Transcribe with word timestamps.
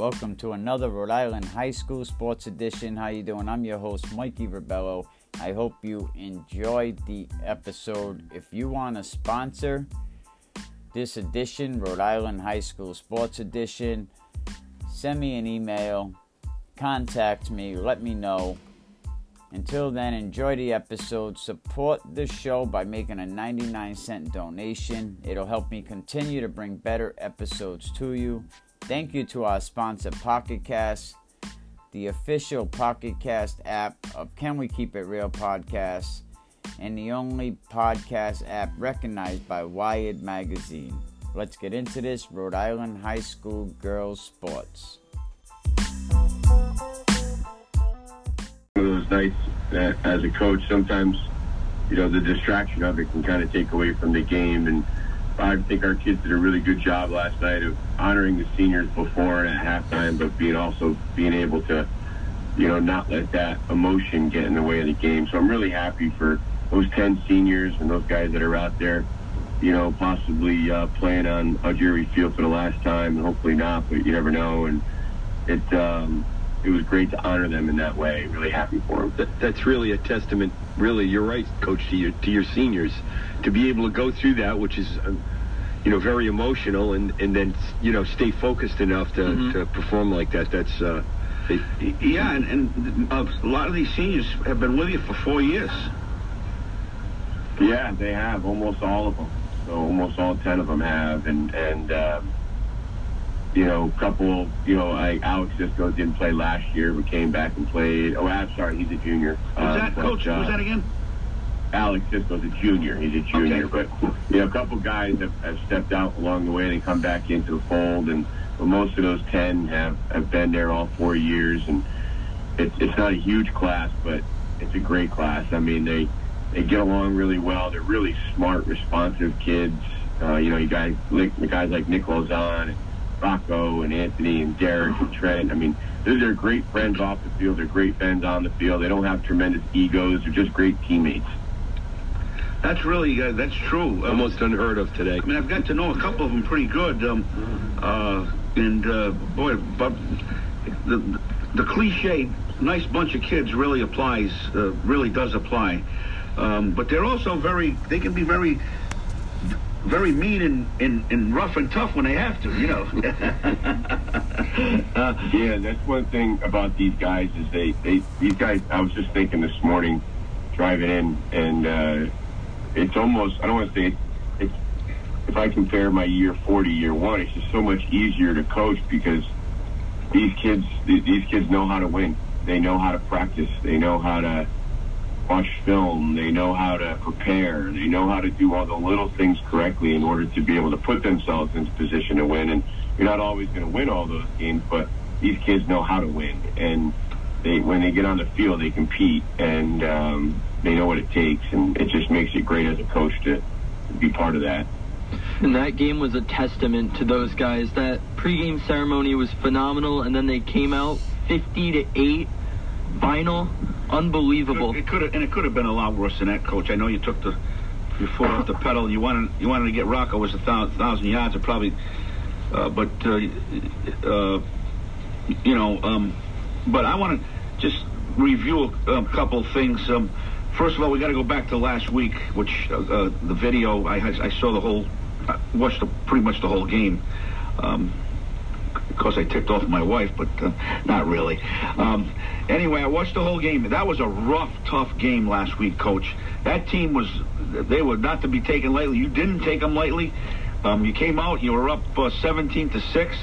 Welcome 0.00 0.34
to 0.36 0.52
another 0.52 0.88
Rhode 0.88 1.10
Island 1.10 1.44
High 1.44 1.72
School 1.72 2.06
Sports 2.06 2.46
Edition. 2.46 2.96
How 2.96 3.08
you 3.08 3.22
doing? 3.22 3.50
I'm 3.50 3.66
your 3.66 3.76
host, 3.76 4.10
Mikey 4.14 4.48
Ribello. 4.48 5.04
I 5.42 5.52
hope 5.52 5.74
you 5.82 6.10
enjoyed 6.14 6.98
the 7.04 7.28
episode. 7.44 8.22
If 8.34 8.46
you 8.50 8.70
want 8.70 8.96
to 8.96 9.04
sponsor 9.04 9.86
this 10.94 11.18
edition, 11.18 11.80
Rhode 11.80 12.00
Island 12.00 12.40
High 12.40 12.60
School 12.60 12.94
Sports 12.94 13.40
Edition, 13.40 14.08
send 14.90 15.20
me 15.20 15.36
an 15.36 15.46
email, 15.46 16.14
contact 16.78 17.50
me, 17.50 17.76
let 17.76 18.02
me 18.02 18.14
know. 18.14 18.56
Until 19.52 19.90
then, 19.90 20.14
enjoy 20.14 20.54
the 20.54 20.72
episode. 20.72 21.36
Support 21.36 22.02
the 22.14 22.26
show 22.26 22.64
by 22.64 22.84
making 22.84 23.18
a 23.18 23.26
99 23.26 23.96
cent 23.96 24.32
donation. 24.32 25.18
It'll 25.24 25.46
help 25.46 25.70
me 25.70 25.82
continue 25.82 26.40
to 26.40 26.48
bring 26.48 26.76
better 26.76 27.14
episodes 27.18 27.90
to 27.92 28.12
you. 28.12 28.44
Thank 28.82 29.12
you 29.12 29.24
to 29.24 29.44
our 29.44 29.60
sponsor, 29.60 30.12
Pocket 30.12 30.62
Cast, 30.64 31.16
the 31.90 32.06
official 32.06 32.64
Pocket 32.64 33.18
Cast 33.18 33.60
app 33.64 33.96
of 34.14 34.34
Can 34.36 34.56
We 34.56 34.68
Keep 34.68 34.94
It 34.94 35.06
Real 35.06 35.28
podcast, 35.28 36.20
and 36.78 36.96
the 36.96 37.10
only 37.10 37.56
podcast 37.72 38.48
app 38.48 38.72
recognized 38.78 39.46
by 39.48 39.64
Wired 39.64 40.22
Magazine. 40.22 40.96
Let's 41.34 41.56
get 41.56 41.74
into 41.74 42.00
this 42.00 42.30
Rhode 42.30 42.54
Island 42.54 43.02
High 43.02 43.20
School 43.20 43.66
girls 43.80 44.20
sports. 44.20 44.98
Nights 49.10 49.36
that 49.70 49.96
as 50.04 50.22
a 50.24 50.30
coach 50.30 50.62
sometimes 50.68 51.16
you 51.90 51.96
know 51.96 52.08
the 52.08 52.20
distraction 52.20 52.84
of 52.84 52.98
it 52.98 53.10
can 53.10 53.22
kind 53.22 53.42
of 53.42 53.52
take 53.52 53.72
away 53.72 53.92
from 53.94 54.12
the 54.12 54.22
game. 54.22 54.66
And 54.68 54.84
I 55.38 55.56
think 55.56 55.84
our 55.84 55.94
kids 55.94 56.22
did 56.22 56.32
a 56.32 56.36
really 56.36 56.60
good 56.60 56.80
job 56.80 57.10
last 57.10 57.40
night 57.40 57.62
of 57.62 57.76
honoring 57.98 58.38
the 58.38 58.46
seniors 58.56 58.88
before 58.88 59.44
and 59.44 59.58
at 59.58 59.84
halftime 59.84 60.18
but 60.18 60.36
being 60.38 60.56
also 60.56 60.96
being 61.16 61.32
able 61.32 61.62
to 61.62 61.86
you 62.56 62.68
know 62.68 62.78
not 62.78 63.10
let 63.10 63.32
that 63.32 63.58
emotion 63.68 64.28
get 64.28 64.44
in 64.44 64.54
the 64.54 64.62
way 64.62 64.80
of 64.80 64.86
the 64.86 64.94
game. 64.94 65.26
So 65.26 65.38
I'm 65.38 65.48
really 65.48 65.70
happy 65.70 66.10
for 66.10 66.40
those 66.70 66.88
10 66.90 67.22
seniors 67.26 67.74
and 67.80 67.90
those 67.90 68.04
guys 68.04 68.30
that 68.32 68.42
are 68.42 68.54
out 68.54 68.78
there 68.78 69.04
you 69.60 69.72
know 69.72 69.92
possibly 69.98 70.70
uh, 70.70 70.86
playing 70.86 71.26
on 71.26 71.58
Augeri 71.58 72.08
Field 72.14 72.34
for 72.36 72.42
the 72.42 72.48
last 72.48 72.80
time 72.82 73.16
and 73.16 73.26
hopefully 73.26 73.54
not 73.54 73.88
but 73.88 74.06
you 74.06 74.12
never 74.12 74.30
know. 74.30 74.66
And 74.66 74.82
it 75.48 75.74
um, 75.74 76.24
it 76.62 76.70
was 76.70 76.82
great 76.84 77.10
to 77.10 77.26
honor 77.28 77.48
them 77.48 77.68
in 77.68 77.76
that 77.76 77.96
way. 77.96 78.26
Really 78.26 78.50
happy 78.50 78.80
for 78.80 79.00
them. 79.00 79.14
That, 79.16 79.38
that's 79.40 79.66
really 79.66 79.92
a 79.92 79.98
testament. 79.98 80.54
Really, 80.76 81.06
you're 81.06 81.24
right, 81.26 81.46
Coach, 81.60 81.88
to 81.90 81.96
your 81.96 82.12
to 82.12 82.30
your 82.30 82.44
seniors 82.44 82.92
to 83.42 83.50
be 83.50 83.68
able 83.68 83.84
to 83.84 83.90
go 83.90 84.10
through 84.10 84.34
that, 84.36 84.58
which 84.58 84.78
is, 84.78 84.98
uh, 85.06 85.12
you 85.84 85.90
know, 85.90 85.98
very 85.98 86.26
emotional, 86.26 86.94
and 86.94 87.12
and 87.18 87.34
then 87.34 87.54
you 87.80 87.92
know 87.92 88.04
stay 88.04 88.30
focused 88.30 88.80
enough 88.80 89.12
to, 89.12 89.20
Mhm. 89.22 89.52
to 89.52 89.66
perform 89.66 90.10
like 90.12 90.30
that. 90.32 90.50
That's 90.50 90.80
uh, 90.80 91.02
it, 91.48 91.62
Yeah, 92.00 92.34
and, 92.34 92.44
and 92.46 93.12
a 93.12 93.26
lot 93.42 93.68
of 93.68 93.74
these 93.74 93.92
seniors 93.94 94.26
have 94.46 94.58
been 94.60 94.76
with 94.78 94.88
you 94.90 94.98
for 95.00 95.14
four 95.14 95.42
years. 95.42 95.70
Yeah, 97.60 97.92
they 97.92 98.12
have 98.12 98.44
almost 98.44 98.82
all 98.82 99.08
of 99.08 99.16
them. 99.16 99.32
So 99.66 99.72
almost 99.72 100.18
all 100.18 100.36
ten 100.38 100.60
of 100.60 100.66
them 100.66 100.80
have, 100.80 101.26
and 101.26 101.54
and 101.54 101.92
um, 101.92 102.32
you 103.54 103.64
know, 103.64 103.92
a 103.94 104.00
couple. 104.00 104.48
You 104.64 104.76
know, 104.76 104.90
like 104.92 105.22
Alex 105.22 105.52
Cisco 105.58 105.90
didn't 105.90 106.14
play 106.14 106.32
last 106.32 106.64
year, 106.74 106.92
but 106.92 107.06
came 107.06 107.30
back 107.30 107.56
and 107.56 107.68
played. 107.68 108.16
Oh, 108.16 108.26
I'm 108.26 108.50
sorry, 108.54 108.76
he's 108.76 108.90
a 108.90 108.96
junior. 108.96 109.34
Who's 109.56 109.56
Uh, 109.56 109.74
that, 109.74 109.94
but, 109.94 110.02
Coach? 110.02 110.26
uh, 110.26 110.38
Who's 110.38 110.48
that 110.48 110.60
again? 110.60 110.84
Alex 111.72 112.04
Cisco's 112.10 112.42
a 112.42 112.48
junior. 112.48 112.96
He's 112.96 113.14
a 113.14 113.20
junior, 113.20 113.64
Okay. 113.66 113.86
but 114.00 114.12
you 114.30 114.38
know, 114.40 114.46
a 114.46 114.50
couple 114.50 114.76
guys 114.78 115.18
have, 115.20 115.32
have 115.42 115.58
stepped 115.66 115.92
out 115.92 116.16
along 116.18 116.44
the 116.46 116.50
way. 116.52 116.64
And 116.64 116.72
they 116.72 116.80
come 116.80 117.00
back 117.00 117.30
into 117.30 117.52
the 117.58 117.60
fold, 117.64 118.08
and 118.08 118.26
but 118.58 118.66
most 118.66 118.96
of 118.98 119.04
those 119.04 119.22
ten 119.30 119.68
have 119.68 119.96
have 120.10 120.30
been 120.30 120.52
there 120.52 120.70
all 120.70 120.86
four 120.98 121.14
years, 121.16 121.62
and 121.68 121.84
it's 122.58 122.74
it's 122.80 122.96
not 122.98 123.12
a 123.12 123.16
huge 123.16 123.52
class, 123.54 123.90
but 124.04 124.22
it's 124.60 124.74
a 124.74 124.80
great 124.80 125.10
class. 125.10 125.46
I 125.52 125.60
mean, 125.60 125.84
they 125.84 126.08
they 126.52 126.62
get 126.64 126.80
along 126.80 127.14
really 127.14 127.38
well. 127.38 127.70
They're 127.70 127.80
really 127.80 128.16
smart, 128.34 128.66
responsive 128.66 129.38
kids. 129.38 129.74
Uh, 130.20 130.36
you 130.36 130.50
know, 130.50 130.56
you 130.56 130.66
guys 130.66 130.94
like 131.10 131.34
the 131.36 131.46
guys 131.46 131.70
like 131.70 131.88
Nick 131.88 132.02
Lozon 132.06 132.68
and 132.70 132.76
Rocco 133.20 133.82
and 133.82 133.92
Anthony 133.92 134.42
and 134.42 134.58
Derek 134.58 134.98
and 135.00 135.12
Trent. 135.12 135.50
I 135.50 135.54
mean, 135.54 135.76
they're, 136.04 136.18
they're 136.18 136.34
great 136.34 136.64
friends 136.66 137.00
off 137.00 137.22
the 137.22 137.30
field. 137.30 137.58
They're 137.58 137.66
great 137.66 137.96
friends 137.96 138.24
on 138.24 138.42
the 138.42 138.50
field. 138.50 138.82
They 138.82 138.88
don't 138.88 139.04
have 139.04 139.22
tremendous 139.22 139.62
egos. 139.72 140.22
They're 140.22 140.32
just 140.32 140.52
great 140.52 140.80
teammates. 140.82 141.26
That's 142.62 142.84
really 142.84 143.20
uh, 143.22 143.32
that's 143.32 143.54
true. 143.54 144.04
Um, 144.04 144.04
almost 144.04 144.40
unheard 144.40 144.78
of 144.78 144.94
today. 144.94 145.18
I 145.22 145.24
mean, 145.24 145.36
I've 145.36 145.48
got 145.48 145.66
to 145.66 145.74
know 145.74 145.92
a 145.92 145.98
couple 145.98 146.26
of 146.26 146.32
them 146.32 146.42
pretty 146.42 146.66
good. 146.66 147.02
Um, 147.04 147.78
uh, 147.80 148.30
and 148.56 148.86
uh, 148.86 149.10
boy, 149.10 149.56
but 149.56 149.92
the 150.86 151.18
the 151.54 151.64
cliche 151.64 152.28
"nice 152.60 152.84
bunch 152.84 153.14
of 153.14 153.22
kids" 153.22 153.54
really 153.54 153.80
applies. 153.80 154.32
Uh, 154.54 154.72
really 154.84 155.08
does 155.08 155.34
apply. 155.34 155.82
Um, 156.36 156.72
but 156.72 156.88
they're 156.88 157.04
also 157.04 157.36
very. 157.36 157.70
They 157.88 157.98
can 157.98 158.12
be 158.12 158.24
very. 158.24 158.60
Very 159.84 160.12
mean 160.12 160.42
and, 160.42 160.70
and, 160.78 161.06
and 161.10 161.34
rough 161.34 161.56
and 161.56 161.70
tough 161.70 161.94
when 161.94 162.04
they 162.04 162.14
have 162.14 162.40
to, 162.42 162.52
you 162.60 162.66
know. 162.66 162.82
uh, 164.94 165.14
Yeah, 165.32 165.58
that's 165.58 165.84
one 165.86 166.06
thing 166.06 166.38
about 166.44 166.76
these 166.76 166.96
guys 166.96 167.30
is 167.34 167.50
they, 167.50 167.72
they 167.82 168.04
these 168.18 168.34
guys. 168.34 168.60
I 168.70 168.80
was 168.80 168.92
just 168.92 169.12
thinking 169.12 169.40
this 169.40 169.56
morning, 169.62 170.02
driving 170.52 170.90
in, 170.90 171.24
and 171.32 171.66
uh, 171.66 172.10
it's 172.74 172.96
almost 172.96 173.36
I 173.42 173.46
don't 173.46 173.56
want 173.56 173.74
to 173.74 173.80
say 173.80 173.96
it's, 174.38 174.54
if 175.28 175.36
I 175.36 175.48
compare 175.48 175.90
my 175.90 176.04
year 176.04 176.36
four 176.46 176.62
to 176.62 176.70
year 176.70 176.92
one, 176.94 177.20
it's 177.20 177.32
just 177.32 177.50
so 177.50 177.62
much 177.62 177.82
easier 177.90 178.34
to 178.34 178.44
coach 178.44 178.78
because 178.90 179.24
these 180.12 180.34
kids 180.42 180.64
these 180.84 181.24
kids 181.30 181.48
know 181.50 181.66
how 181.66 181.78
to 181.78 181.88
win. 181.88 182.18
They 182.44 182.58
know 182.60 182.78
how 182.78 182.92
to 182.92 182.98
practice. 182.98 183.48
They 183.62 183.78
know 183.78 183.98
how 183.98 184.20
to 184.20 184.48
watch 185.30 185.48
film. 185.64 186.16
They 186.16 186.32
know 186.32 186.52
how 186.52 186.76
to 186.76 186.98
prepare. 187.00 187.62
They 187.70 187.86
know 187.86 188.08
how 188.08 188.20
to 188.20 188.30
do 188.30 188.52
all 188.54 188.66
the 188.66 188.74
little 188.74 189.08
things 189.10 189.38
correctly 189.46 189.94
in 189.94 190.02
order 190.02 190.26
to 190.26 190.42
be 190.42 190.56
able 190.56 190.72
to 190.72 190.76
put 190.76 191.04
themselves 191.04 191.54
into 191.54 191.70
position 191.72 192.16
to 192.16 192.26
win. 192.26 192.50
And 192.50 192.64
you're 192.98 193.06
not 193.06 193.20
always 193.20 193.48
going 193.48 193.60
to 193.60 193.68
win 193.68 193.88
all 193.88 194.06
those 194.06 194.26
games, 194.38 194.62
but 194.68 194.88
these 195.20 195.38
kids 195.38 195.68
know 195.68 195.82
how 195.82 196.00
to 196.00 196.08
win. 196.08 196.42
And 196.56 196.92
they, 197.44 197.60
when 197.60 197.80
they 197.80 197.92
get 197.92 198.04
on 198.04 198.18
the 198.18 198.26
field, 198.26 198.60
they 198.60 198.70
compete 198.70 199.22
and 199.38 199.84
um, 199.84 200.42
they 200.64 200.74
know 200.74 200.86
what 200.86 200.98
it 200.98 201.10
takes. 201.12 201.44
And 201.52 201.80
it 201.80 201.88
just 201.90 202.10
makes 202.10 202.34
it 202.34 202.44
great 202.44 202.66
as 202.66 202.80
a 202.80 202.84
coach 202.84 203.12
to, 203.22 203.36
to 203.36 203.94
be 203.94 204.10
part 204.10 204.34
of 204.34 204.42
that. 204.42 204.66
And 205.40 205.54
that 205.54 205.76
game 205.76 206.00
was 206.00 206.16
a 206.16 206.22
testament 206.22 206.96
to 206.96 207.04
those 207.04 207.34
guys. 207.34 207.72
That 207.74 208.00
pregame 208.16 208.66
ceremony 208.66 209.14
was 209.14 209.32
phenomenal, 209.32 210.02
and 210.02 210.14
then 210.14 210.26
they 210.26 210.40
came 210.40 210.74
out 210.74 210.98
50 211.28 211.72
to 211.72 211.84
8 211.94 212.28
final. 213.00 213.48
Unbelievable. 213.90 214.74
It 214.74 214.86
could 214.86 215.02
have, 215.02 215.14
and 215.14 215.22
it 215.22 215.32
could 215.32 215.44
have 215.44 215.54
been 215.54 215.66
a 215.66 215.72
lot 215.72 215.94
worse 215.94 216.18
than 216.18 216.28
that, 216.28 216.44
Coach. 216.44 216.70
I 216.70 216.76
know 216.76 216.86
you 216.86 216.98
took 216.98 217.20
the 217.22 217.36
your 217.98 218.08
foot 218.08 218.30
off 218.30 218.46
the 218.46 218.54
pedal. 218.54 218.90
You 218.90 219.00
wanted 219.00 219.30
you 219.40 219.48
wanted 219.48 219.66
to 219.66 219.72
get 219.72 219.86
Rocco 219.86 220.18
was 220.18 220.34
a 220.34 220.38
thousand, 220.38 220.78
thousand 220.78 221.06
yards, 221.06 221.36
or 221.36 221.40
probably, 221.40 221.72
uh, 222.52 222.70
but 222.70 222.88
uh, 223.04 223.20
uh, 224.04 224.40
you 225.44 225.54
know. 225.54 225.80
Um, 225.82 226.16
but 226.66 226.84
I 226.84 226.94
want 226.96 227.20
to 227.20 227.26
just 227.58 227.84
review 228.16 228.72
a, 228.86 228.92
a 228.92 229.04
couple 229.04 229.44
things. 229.52 229.88
Um, 229.90 230.10
first 230.56 230.76
of 230.76 230.82
all, 230.82 230.90
we 230.90 230.98
got 230.98 231.08
to 231.08 231.14
go 231.14 231.22
back 231.22 231.48
to 231.48 231.56
last 231.56 231.90
week, 231.90 232.14
which 232.34 232.68
uh, 232.70 232.76
uh, 232.76 233.10
the 233.22 233.34
video 233.34 233.86
I, 233.86 233.96
I 233.96 234.30
saw 234.30 234.52
the 234.52 234.60
whole, 234.60 234.86
I 235.28 235.38
watched 235.54 235.80
the, 235.80 235.86
pretty 236.06 236.24
much 236.24 236.40
the 236.40 236.48
whole 236.48 236.66
game. 236.66 237.02
Um, 237.58 237.92
course, 239.00 239.16
I 239.18 239.24
ticked 239.24 239.50
off 239.50 239.66
my 239.66 239.82
wife, 239.82 240.12
but 240.16 240.28
uh, 240.40 240.52
not 240.84 241.06
really. 241.06 241.40
Um, 241.76 242.12
anyway, 242.48 242.82
I 242.82 242.86
watched 242.86 243.14
the 243.14 243.22
whole 243.24 243.40
game. 243.40 243.68
That 243.70 243.86
was 243.86 243.98
a 244.00 244.06
rough, 244.06 244.52
tough 244.66 244.96
game 244.98 245.28
last 245.28 245.58
week, 245.58 245.78
Coach. 245.78 246.14
That 246.44 246.68
team 246.68 246.92
was, 246.94 247.08
they 247.68 247.82
were 247.82 247.96
not 247.96 248.22
to 248.22 248.28
be 248.28 248.40
taken 248.40 248.72
lightly. 248.72 248.98
You 248.98 249.08
didn't 249.08 249.40
take 249.40 249.60
them 249.60 249.74
lightly. 249.74 250.12
Um, 250.62 250.84
you 250.84 250.92
came 250.92 251.18
out, 251.18 251.42
you 251.42 251.52
were 251.52 251.68
up 251.70 251.98
uh, 251.98 252.10
17 252.10 252.70
to 252.70 252.80
6. 252.80 253.16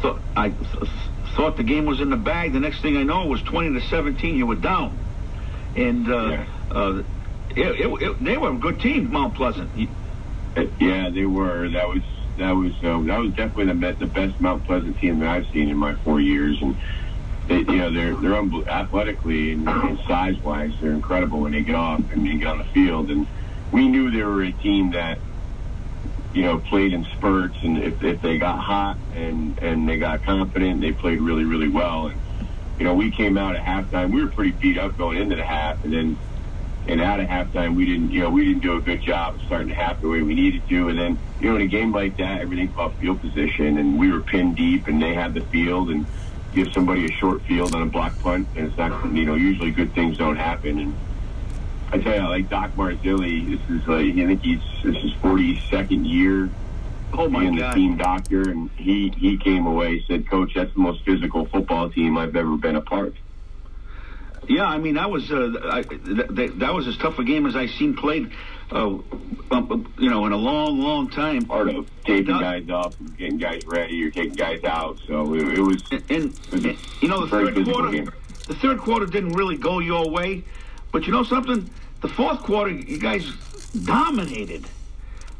Thought, 0.00 0.20
I 0.36 0.50
th- 0.50 0.90
thought 1.36 1.56
the 1.56 1.64
game 1.64 1.84
was 1.86 2.00
in 2.00 2.10
the 2.10 2.16
bag. 2.16 2.52
The 2.52 2.60
next 2.60 2.80
thing 2.82 2.96
I 2.96 3.02
know, 3.02 3.22
it 3.24 3.28
was 3.28 3.42
20 3.42 3.80
to 3.80 3.86
17. 3.88 4.36
You 4.36 4.46
were 4.46 4.54
down. 4.54 4.96
And 5.76 6.08
uh, 6.08 6.26
Yeah. 6.28 6.46
uh, 6.70 7.02
it, 7.50 7.80
it, 7.80 8.02
it, 8.02 8.24
they 8.24 8.36
were 8.36 8.50
a 8.52 8.56
good 8.56 8.80
team, 8.80 9.10
Mount 9.12 9.34
Pleasant. 9.34 9.76
You- 9.76 9.88
Yeah, 10.78 11.10
they 11.10 11.24
were. 11.24 11.68
That 11.70 11.88
was 11.88 12.02
that 12.38 12.52
was 12.52 12.72
uh, 12.82 13.00
that 13.02 13.18
was 13.18 13.32
definitely 13.34 13.66
the 13.66 13.74
best, 13.74 13.98
the 13.98 14.06
best 14.06 14.40
Mount 14.40 14.66
Pleasant 14.66 14.98
team 14.98 15.20
that 15.20 15.28
I've 15.28 15.46
seen 15.52 15.68
in 15.68 15.76
my 15.76 15.94
four 16.04 16.20
years, 16.20 16.58
and 16.60 16.76
they, 17.48 17.58
you 17.58 17.76
know 17.78 17.92
they're 17.92 18.16
they're 18.20 18.40
unbel- 18.42 18.66
athletically 18.66 19.52
and, 19.52 19.68
and 19.68 19.98
size 20.08 20.36
wise 20.42 20.72
they're 20.80 20.92
incredible 20.92 21.40
when 21.40 21.52
they 21.52 21.62
get 21.62 21.74
off 21.74 22.00
and 22.12 22.26
they 22.26 22.36
get 22.36 22.48
on 22.48 22.58
the 22.58 22.64
field, 22.64 23.10
and 23.10 23.26
we 23.70 23.88
knew 23.88 24.10
they 24.10 24.22
were 24.22 24.42
a 24.42 24.52
team 24.52 24.90
that 24.92 25.18
you 26.32 26.42
know 26.42 26.58
played 26.58 26.92
in 26.92 27.04
spurts, 27.16 27.56
and 27.62 27.78
if, 27.78 28.02
if 28.02 28.20
they 28.20 28.38
got 28.38 28.58
hot 28.58 28.98
and 29.14 29.58
and 29.62 29.88
they 29.88 29.98
got 29.98 30.24
confident, 30.24 30.80
they 30.80 30.92
played 30.92 31.20
really 31.20 31.44
really 31.44 31.68
well, 31.68 32.08
and 32.08 32.20
you 32.78 32.84
know 32.84 32.94
we 32.94 33.10
came 33.12 33.38
out 33.38 33.54
at 33.54 33.64
halftime, 33.64 34.12
we 34.12 34.24
were 34.24 34.30
pretty 34.30 34.52
beat 34.52 34.78
up 34.78 34.96
going 34.96 35.18
into 35.18 35.36
the 35.36 35.44
half, 35.44 35.82
and 35.84 35.92
then 35.92 36.18
and 36.86 37.00
out 37.00 37.20
of 37.20 37.26
halftime, 37.26 37.74
we 37.74 37.86
didn't, 37.86 38.10
you 38.10 38.20
know, 38.20 38.30
we 38.30 38.46
didn't 38.46 38.62
do 38.62 38.76
a 38.76 38.80
good 38.80 39.00
job 39.02 39.36
of 39.36 39.42
starting 39.42 39.68
the 39.68 39.74
half 39.74 40.00
the 40.00 40.08
way 40.08 40.22
we 40.22 40.34
needed 40.34 40.68
to. 40.68 40.88
And 40.88 40.98
then, 40.98 41.18
you 41.40 41.48
know, 41.48 41.56
in 41.56 41.62
a 41.62 41.66
game 41.66 41.92
like 41.92 42.16
that, 42.18 42.42
everything's 42.42 42.72
about 42.72 42.94
field 42.98 43.20
position, 43.20 43.78
and 43.78 43.98
we 43.98 44.12
were 44.12 44.20
pinned 44.20 44.56
deep, 44.56 44.86
and 44.86 45.02
they 45.02 45.14
had 45.14 45.34
the 45.34 45.40
field, 45.42 45.90
and 45.90 46.06
give 46.54 46.72
somebody 46.72 47.06
a 47.06 47.12
short 47.12 47.42
field 47.42 47.74
on 47.74 47.82
a 47.82 47.86
block 47.86 48.18
punt, 48.20 48.46
and 48.56 48.68
it's 48.68 48.76
not, 48.76 49.12
you 49.12 49.24
know, 49.24 49.34
usually 49.34 49.70
good 49.70 49.92
things 49.94 50.18
don't 50.18 50.36
happen. 50.36 50.78
And 50.78 50.94
I 51.90 51.98
tell 51.98 52.14
you, 52.14 52.28
like 52.28 52.48
Doc 52.48 52.72
Marzilli, 52.76 53.50
this 53.50 53.70
is 53.70 53.88
like, 53.88 54.14
I 54.14 54.26
think 54.26 54.42
he's, 54.42 54.60
this 54.82 55.02
is 55.02 55.12
42nd 55.14 56.08
year 56.08 56.50
Oh 57.16 57.28
my 57.28 57.40
being 57.40 57.56
the 57.56 57.70
team 57.70 57.96
doctor, 57.96 58.50
and 58.50 58.70
he, 58.76 59.10
he 59.10 59.36
came 59.36 59.66
away, 59.66 60.04
said, 60.08 60.28
Coach, 60.28 60.54
that's 60.54 60.72
the 60.74 60.80
most 60.80 61.04
physical 61.04 61.46
football 61.46 61.88
team 61.88 62.18
I've 62.18 62.34
ever 62.34 62.56
been 62.56 62.76
a 62.76 62.80
part. 62.80 63.14
Yeah, 64.48 64.64
I 64.64 64.78
mean 64.78 64.94
that 64.94 65.10
was 65.10 65.30
uh, 65.30 65.52
I, 65.70 65.82
th- 65.82 66.28
th- 66.34 66.52
that 66.56 66.74
was 66.74 66.86
as 66.86 66.96
tough 66.98 67.18
a 67.18 67.24
game 67.24 67.46
as 67.46 67.56
I 67.56 67.66
seen 67.66 67.94
played, 67.96 68.30
uh, 68.70 68.98
um, 69.50 69.94
you 69.98 70.10
know, 70.10 70.26
in 70.26 70.32
a 70.32 70.36
long, 70.36 70.80
long 70.80 71.10
time. 71.10 71.44
Part 71.44 71.68
of 71.68 71.88
taking 72.04 72.38
guys 72.38 72.68
up, 72.68 72.94
getting 73.16 73.38
guys 73.38 73.62
ready, 73.66 74.04
or 74.04 74.10
taking 74.10 74.34
guys 74.34 74.62
out. 74.64 74.98
So 75.06 75.34
it, 75.34 75.58
it 75.58 75.60
was 75.60 75.82
And, 75.90 76.10
and, 76.10 76.64
and, 76.66 76.78
you 77.00 77.08
know 77.08 77.24
the 77.24 77.30
third 77.30 77.64
quarter, 77.64 77.90
game. 77.90 78.10
the 78.46 78.54
third 78.54 78.78
quarter 78.78 79.06
didn't 79.06 79.32
really 79.32 79.56
go 79.56 79.78
your 79.78 80.08
way, 80.10 80.44
but 80.92 81.06
you 81.06 81.12
know 81.12 81.22
something, 81.24 81.68
the 82.00 82.08
fourth 82.08 82.40
quarter 82.42 82.70
you 82.70 82.98
guys 82.98 83.30
dominated. 83.84 84.64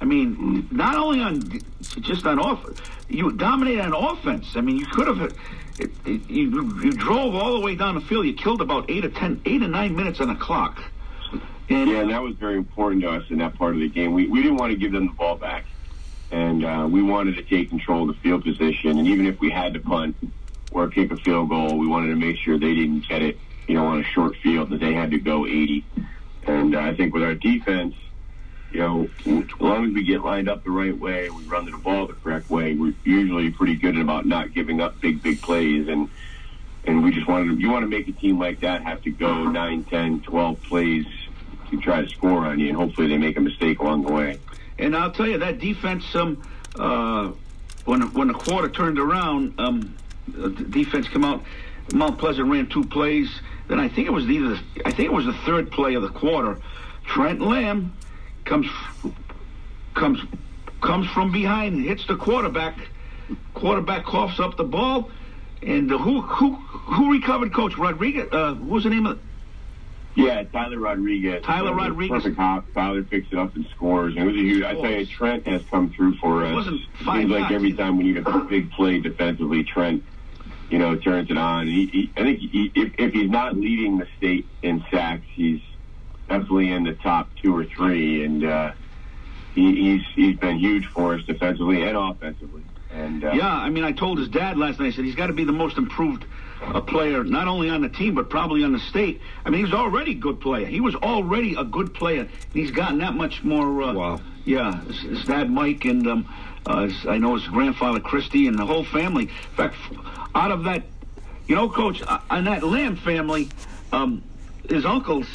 I 0.01 0.05
mean, 0.05 0.69
not 0.71 0.97
only 0.97 1.21
on 1.21 1.61
just 2.01 2.27
on 2.27 2.39
off, 2.39 2.65
you 3.09 3.33
dominated 3.33 3.81
on 3.81 3.95
offense. 3.95 4.57
I 4.57 4.61
mean, 4.61 4.77
you 4.77 4.87
could 4.87 5.07
have. 5.07 5.21
It, 5.79 5.91
it, 6.05 6.31
you, 6.31 6.81
you 6.83 6.93
drove 6.93 7.35
all 7.35 7.55
the 7.55 7.61
way 7.61 7.75
down 7.75 7.97
the 7.97 8.01
field. 8.01 8.27
You 8.27 8.35
killed 8.35 8.61
about 8.61 8.91
eight 8.91 9.05
or 9.05 9.09
ten, 9.09 9.41
eight 9.45 9.63
or 9.63 9.69
nine 9.69 9.97
minutes 9.97 10.21
on 10.21 10.29
the 10.29 10.35
clock. 10.35 10.83
And, 11.69 11.91
Yeah, 11.91 12.01
and 12.01 12.11
that 12.11 12.23
was 12.23 12.37
very 12.37 12.57
important 12.57 13.03
to 13.03 13.11
us 13.11 13.25
in 13.31 13.39
that 13.39 13.55
part 13.55 13.75
of 13.75 13.81
the 13.81 13.89
game. 13.89 14.13
We, 14.13 14.27
we 14.27 14.43
didn't 14.43 14.59
want 14.59 14.73
to 14.73 14.79
give 14.79 14.93
them 14.93 15.07
the 15.07 15.13
ball 15.15 15.37
back, 15.37 15.65
and 16.31 16.65
uh, 16.65 16.87
we 16.91 17.03
wanted 17.03 17.37
to 17.37 17.43
take 17.43 17.71
control 17.71 18.09
of 18.09 18.15
the 18.15 18.21
field 18.23 18.45
position. 18.45 18.99
And 18.99 19.09
even 19.09 19.27
if 19.27 19.41
we 19.41 19.51
had 19.51 19.75
to 19.75 19.81
punt 19.81 20.17
or 20.71 20.89
kick 20.89 21.11
a 21.11 21.17
field 21.17 21.49
goal, 21.49 21.79
we 21.79 21.87
wanted 21.87 22.09
to 22.09 22.17
make 22.17 22.37
sure 22.37 22.59
they 22.59 22.75
didn't 22.75 23.09
get 23.09 23.23
it, 23.23 23.39
you 23.67 23.75
know, 23.75 23.87
on 23.87 24.01
a 24.01 24.05
short 24.05 24.37
field 24.43 24.71
that 24.71 24.81
they 24.81 24.93
had 24.93 25.11
to 25.13 25.19
go 25.19 25.47
80. 25.47 25.85
And 26.47 26.77
uh, 26.77 26.81
I 26.81 26.95
think 26.95 27.15
with 27.15 27.23
our 27.23 27.35
defense, 27.35 27.95
you 28.75 28.81
know, 28.81 29.09
as 29.25 29.61
long 29.61 29.87
as 29.87 29.95
we 29.95 30.03
get 30.03 30.23
lined 30.23 30.49
up 30.49 30.65
the 30.65 30.71
right 30.71 30.99
way, 30.99 31.31
we 31.31 31.45
run 31.45 31.65
the 31.65 31.77
ball 31.79 32.09
the 32.09 32.13
correct 32.15 32.51
way, 32.51 32.75
we're 32.75 32.93
usually 33.05 33.51
pretty 33.51 33.77
good 33.77 33.97
about 33.97 34.27
not 34.27 34.53
giving 34.53 34.81
up 34.81 35.01
big, 35.01 35.23
big 35.23 35.41
plays. 35.41 35.87
And 35.87 36.11
and 36.87 37.03
we 37.05 37.13
just 37.13 37.29
wanted 37.29 37.55
to, 37.55 37.55
you 37.55 37.71
want 37.71 37.85
to 37.85 37.89
make 37.89 38.09
a 38.09 38.13
team 38.13 38.39
like 38.39 38.61
that 38.61 38.83
have 38.83 39.01
to 39.03 39.11
go 39.11 39.45
9, 39.45 39.85
10, 39.85 40.21
12 40.21 40.63
plays 40.65 41.07
to 41.71 41.81
try 41.81 42.03
to 42.03 42.09
score 42.11 42.45
on 42.45 42.59
you, 42.59 42.69
and 42.69 42.77
hopefully 42.77 43.07
they 43.07 43.17
make 43.17 43.39
a 43.39 43.41
mistake 43.41 43.79
along 43.79 44.03
the 44.03 44.13
way. 44.13 44.39
And 44.79 44.95
I'll 44.95 45.13
tell 45.13 45.27
you 45.27 45.39
that 45.39 45.61
defense. 45.61 46.05
Um, 46.15 46.43
uh, 46.77 47.31
when 47.85 48.03
when 48.13 48.29
the 48.29 48.35
quarter 48.35 48.69
turned 48.69 48.99
around, 48.99 49.55
um, 49.59 49.95
the 50.27 50.51
defense 50.51 51.09
come 51.09 51.25
out. 51.25 51.45
Mount 51.93 52.19
Pleasant 52.19 52.49
ran 52.49 52.67
two 52.67 52.83
plays. 52.83 53.29
Then 53.69 53.79
I 53.79 53.89
think 53.89 54.09
it 54.09 54.11
was 54.11 54.29
either 54.29 54.59
I 54.85 54.91
think 54.91 55.07
it 55.07 55.13
was 55.13 55.27
the 55.27 55.39
third 55.47 55.71
play 55.71 55.95
of 55.95 56.03
the 56.03 56.09
quarter. 56.09 56.59
Trent 57.05 57.41
Lamb 57.41 57.93
comes 58.45 58.67
comes 59.95 60.21
comes 60.81 61.09
from 61.09 61.33
behind, 61.33 61.85
hits 61.85 62.07
the 62.07 62.17
quarterback. 62.17 62.77
Quarterback 63.55 64.05
coughs 64.05 64.39
up 64.39 64.57
the 64.57 64.65
ball, 64.65 65.11
and 65.63 65.91
who 65.91 66.21
who 66.21 66.55
who 66.55 67.13
recovered? 67.13 67.55
Coach 67.55 67.79
Rodriguez. 67.79 68.29
Uh, 68.31 68.55
what 68.55 68.71
was 68.71 68.85
the 68.85 68.91
name 68.91 69.07
of? 69.07 69.19
Yeah, 70.15 70.45
Tyler 70.45 70.79
Rodriguez. 70.79 71.43
Tyler 71.43 71.75
Rodriguez. 71.75 72.23
Perfect 72.23 72.37
hop. 72.37 72.67
Tyler 72.73 73.03
picks 73.03 73.33
it 73.33 73.39
up 73.39 73.57
and 73.57 73.67
scores. 73.75 74.15
And 74.15 74.23
it 74.23 74.27
was 74.27 74.37
a 74.37 74.45
huge. 74.45 74.63
I 74.63 74.75
tell 74.75 74.91
you, 74.91 75.07
Trent 75.07 75.47
has 75.47 75.63
come 75.71 75.91
through 75.91 76.17
for 76.17 76.45
us. 76.45 76.53
It 76.53 76.55
wasn't 76.55 76.81
five 77.05 77.23
Seems 77.23 77.31
like 77.31 77.51
every 77.51 77.73
time 77.73 77.97
we 77.97 78.05
need 78.05 78.19
a 78.19 78.41
big 78.49 78.71
play 78.73 79.01
defensively, 79.01 79.65
Trent, 79.65 80.05
you 80.71 80.79
know, 80.79 80.95
turns 80.97 81.31
it 81.31 81.37
on. 81.37 81.67
He, 81.67 81.87
he, 81.87 82.13
I 82.17 82.23
think 82.23 82.39
he, 82.39 82.71
if, 82.77 82.93
if 82.97 83.13
he's 83.13 83.31
not 83.31 83.57
leading 83.57 83.99
the 83.99 84.07
state 84.17 84.47
in 84.63 84.85
sacks, 84.91 85.25
he's 85.33 85.61
definitely 86.29 86.73
in 86.73 86.85
the 86.85 86.95
top 86.95 87.29
two 87.43 87.57
or 87.57 87.65
three. 87.65 88.25
And 88.25 88.45
uh, 88.45 88.73
he, 89.55 89.75
he's 89.75 90.03
he's 90.15 90.37
been 90.37 90.59
huge 90.59 90.87
for 90.87 91.15
us 91.15 91.25
defensively 91.25 91.83
and 91.83 91.97
offensively. 91.97 92.63
And 92.91 93.25
uh, 93.25 93.33
Yeah, 93.33 93.53
I 93.53 93.71
mean, 93.71 93.85
I 93.85 93.93
told 93.93 94.19
his 94.19 94.29
dad 94.29 94.57
last 94.57 94.79
night. 94.79 94.89
I 94.89 94.91
said 94.93 95.05
he's 95.05 95.15
got 95.17 95.27
to 95.27 95.33
be 95.33 95.45
the 95.45 95.53
most 95.53 95.79
improved 95.79 96.25
uh, 96.63 96.81
player, 96.81 97.25
not 97.25 97.49
only 97.49 97.69
on 97.69 97.83
the 97.83 97.89
team 97.89 98.15
but 98.15 98.31
probably 98.31 98.63
on 98.65 98.73
the 98.73 98.79
state. 98.79 99.21
I 99.45 99.51
mean, 99.51 99.59
he 99.59 99.65
was 99.65 99.75
already 99.75 100.13
a 100.13 100.17
good 100.17 100.41
player. 100.41 100.67
He 100.67 100.81
was 100.81 100.95
already 100.95 101.55
a 101.57 101.65
good 101.65 101.93
player. 101.95 102.21
And 102.21 102.31
he's 102.53 102.71
gotten 102.71 102.99
that 102.99 103.15
much 103.15 103.43
more. 103.43 103.83
Uh, 103.83 103.93
Wow. 103.95 104.21
Yeah, 104.45 104.83
his, 104.85 105.01
his 105.01 105.25
dad 105.25 105.51
Mike 105.51 105.87
and 105.87 106.07
um, 106.07 106.35
uh, 106.67 106.83
his, 106.83 107.07
I 107.07 107.17
know 107.17 107.35
his 107.35 107.47
grandfather 107.49 107.99
Christy 107.99 108.47
and 108.47 108.59
the 108.59 108.67
whole 108.67 108.85
family. 108.85 109.25
In 109.25 109.57
fact, 109.57 109.75
out 110.35 110.51
of 110.51 110.65
that, 110.65 110.83
you 111.47 111.55
know, 111.55 111.69
Coach, 111.71 112.03
uh, 112.03 112.19
on 112.29 112.45
that 112.45 112.63
Lamb 112.63 112.97
family, 112.97 113.49
um, 113.91 114.23
his 114.69 114.85
uncles. 114.85 115.27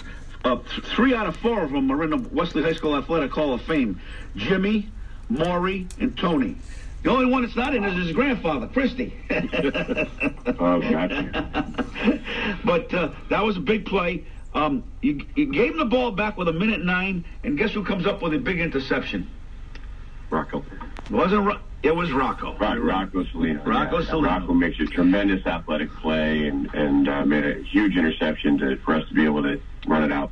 Uh, 0.46 0.56
th- 0.58 0.86
three 0.86 1.14
out 1.14 1.28
of 1.28 1.36
four 1.38 1.64
of 1.64 1.72
them 1.72 1.92
are 1.92 2.04
in 2.04 2.10
the 2.12 2.18
Westerly 2.32 2.64
High 2.64 2.74
School 2.74 2.96
Athletic 2.96 3.32
Hall 3.32 3.54
of 3.54 3.62
Fame. 3.64 4.00
Jimmy, 4.36 4.90
Maury, 5.30 5.88
and 6.00 6.18
Tony. 6.18 6.56
The 7.04 7.10
only 7.12 7.26
one 7.26 7.44
that's 7.44 7.56
not 7.56 7.74
in 7.76 7.84
is 7.84 7.96
his 8.08 8.12
grandfather, 8.16 8.68
Christy. 8.68 9.14
Oh, 10.62 10.82
gotcha. 10.82 12.22
but 12.66 12.94
uh, 12.94 13.12
that 13.30 13.44
was 13.46 13.56
a 13.56 13.62
big 13.62 13.86
play. 13.86 14.26
Um, 14.54 14.84
you, 15.02 15.26
you 15.36 15.46
gave 15.46 15.72
him 15.72 15.78
the 15.78 15.86
ball 15.86 16.12
back 16.12 16.38
with 16.38 16.48
a 16.50 16.54
minute 16.54 16.84
nine, 16.84 17.24
and 17.44 17.58
guess 17.58 17.72
who 17.72 17.84
comes 17.84 18.06
up 18.06 18.22
with 18.22 18.34
a 18.34 18.38
big 18.40 18.60
interception? 18.60 19.30
Rocco. 20.30 20.66
It 21.06 21.12
wasn't 21.12 21.46
Ro- 21.46 21.60
it 21.82 21.96
was 21.96 22.12
Rocco. 22.12 22.58
Rock, 22.58 22.78
Rocco 22.82 23.24
Salino. 23.26 23.66
Rocco 23.66 24.00
yeah. 24.00 24.10
Salino. 24.10 24.26
Rocco 24.26 24.54
makes 24.54 24.80
a 24.80 24.86
tremendous 24.86 25.46
athletic 25.46 25.90
play 25.98 26.48
and 26.48 26.74
and 26.74 27.08
uh, 27.08 27.26
made 27.26 27.46
a 27.46 27.62
huge 27.64 27.96
interception 27.96 28.58
to, 28.60 28.78
for 28.78 28.96
us 28.96 29.08
to 29.08 29.14
be 29.14 29.26
able 29.26 29.44
to 29.44 29.62
run 29.88 30.04
it 30.04 30.12
out. 30.12 30.32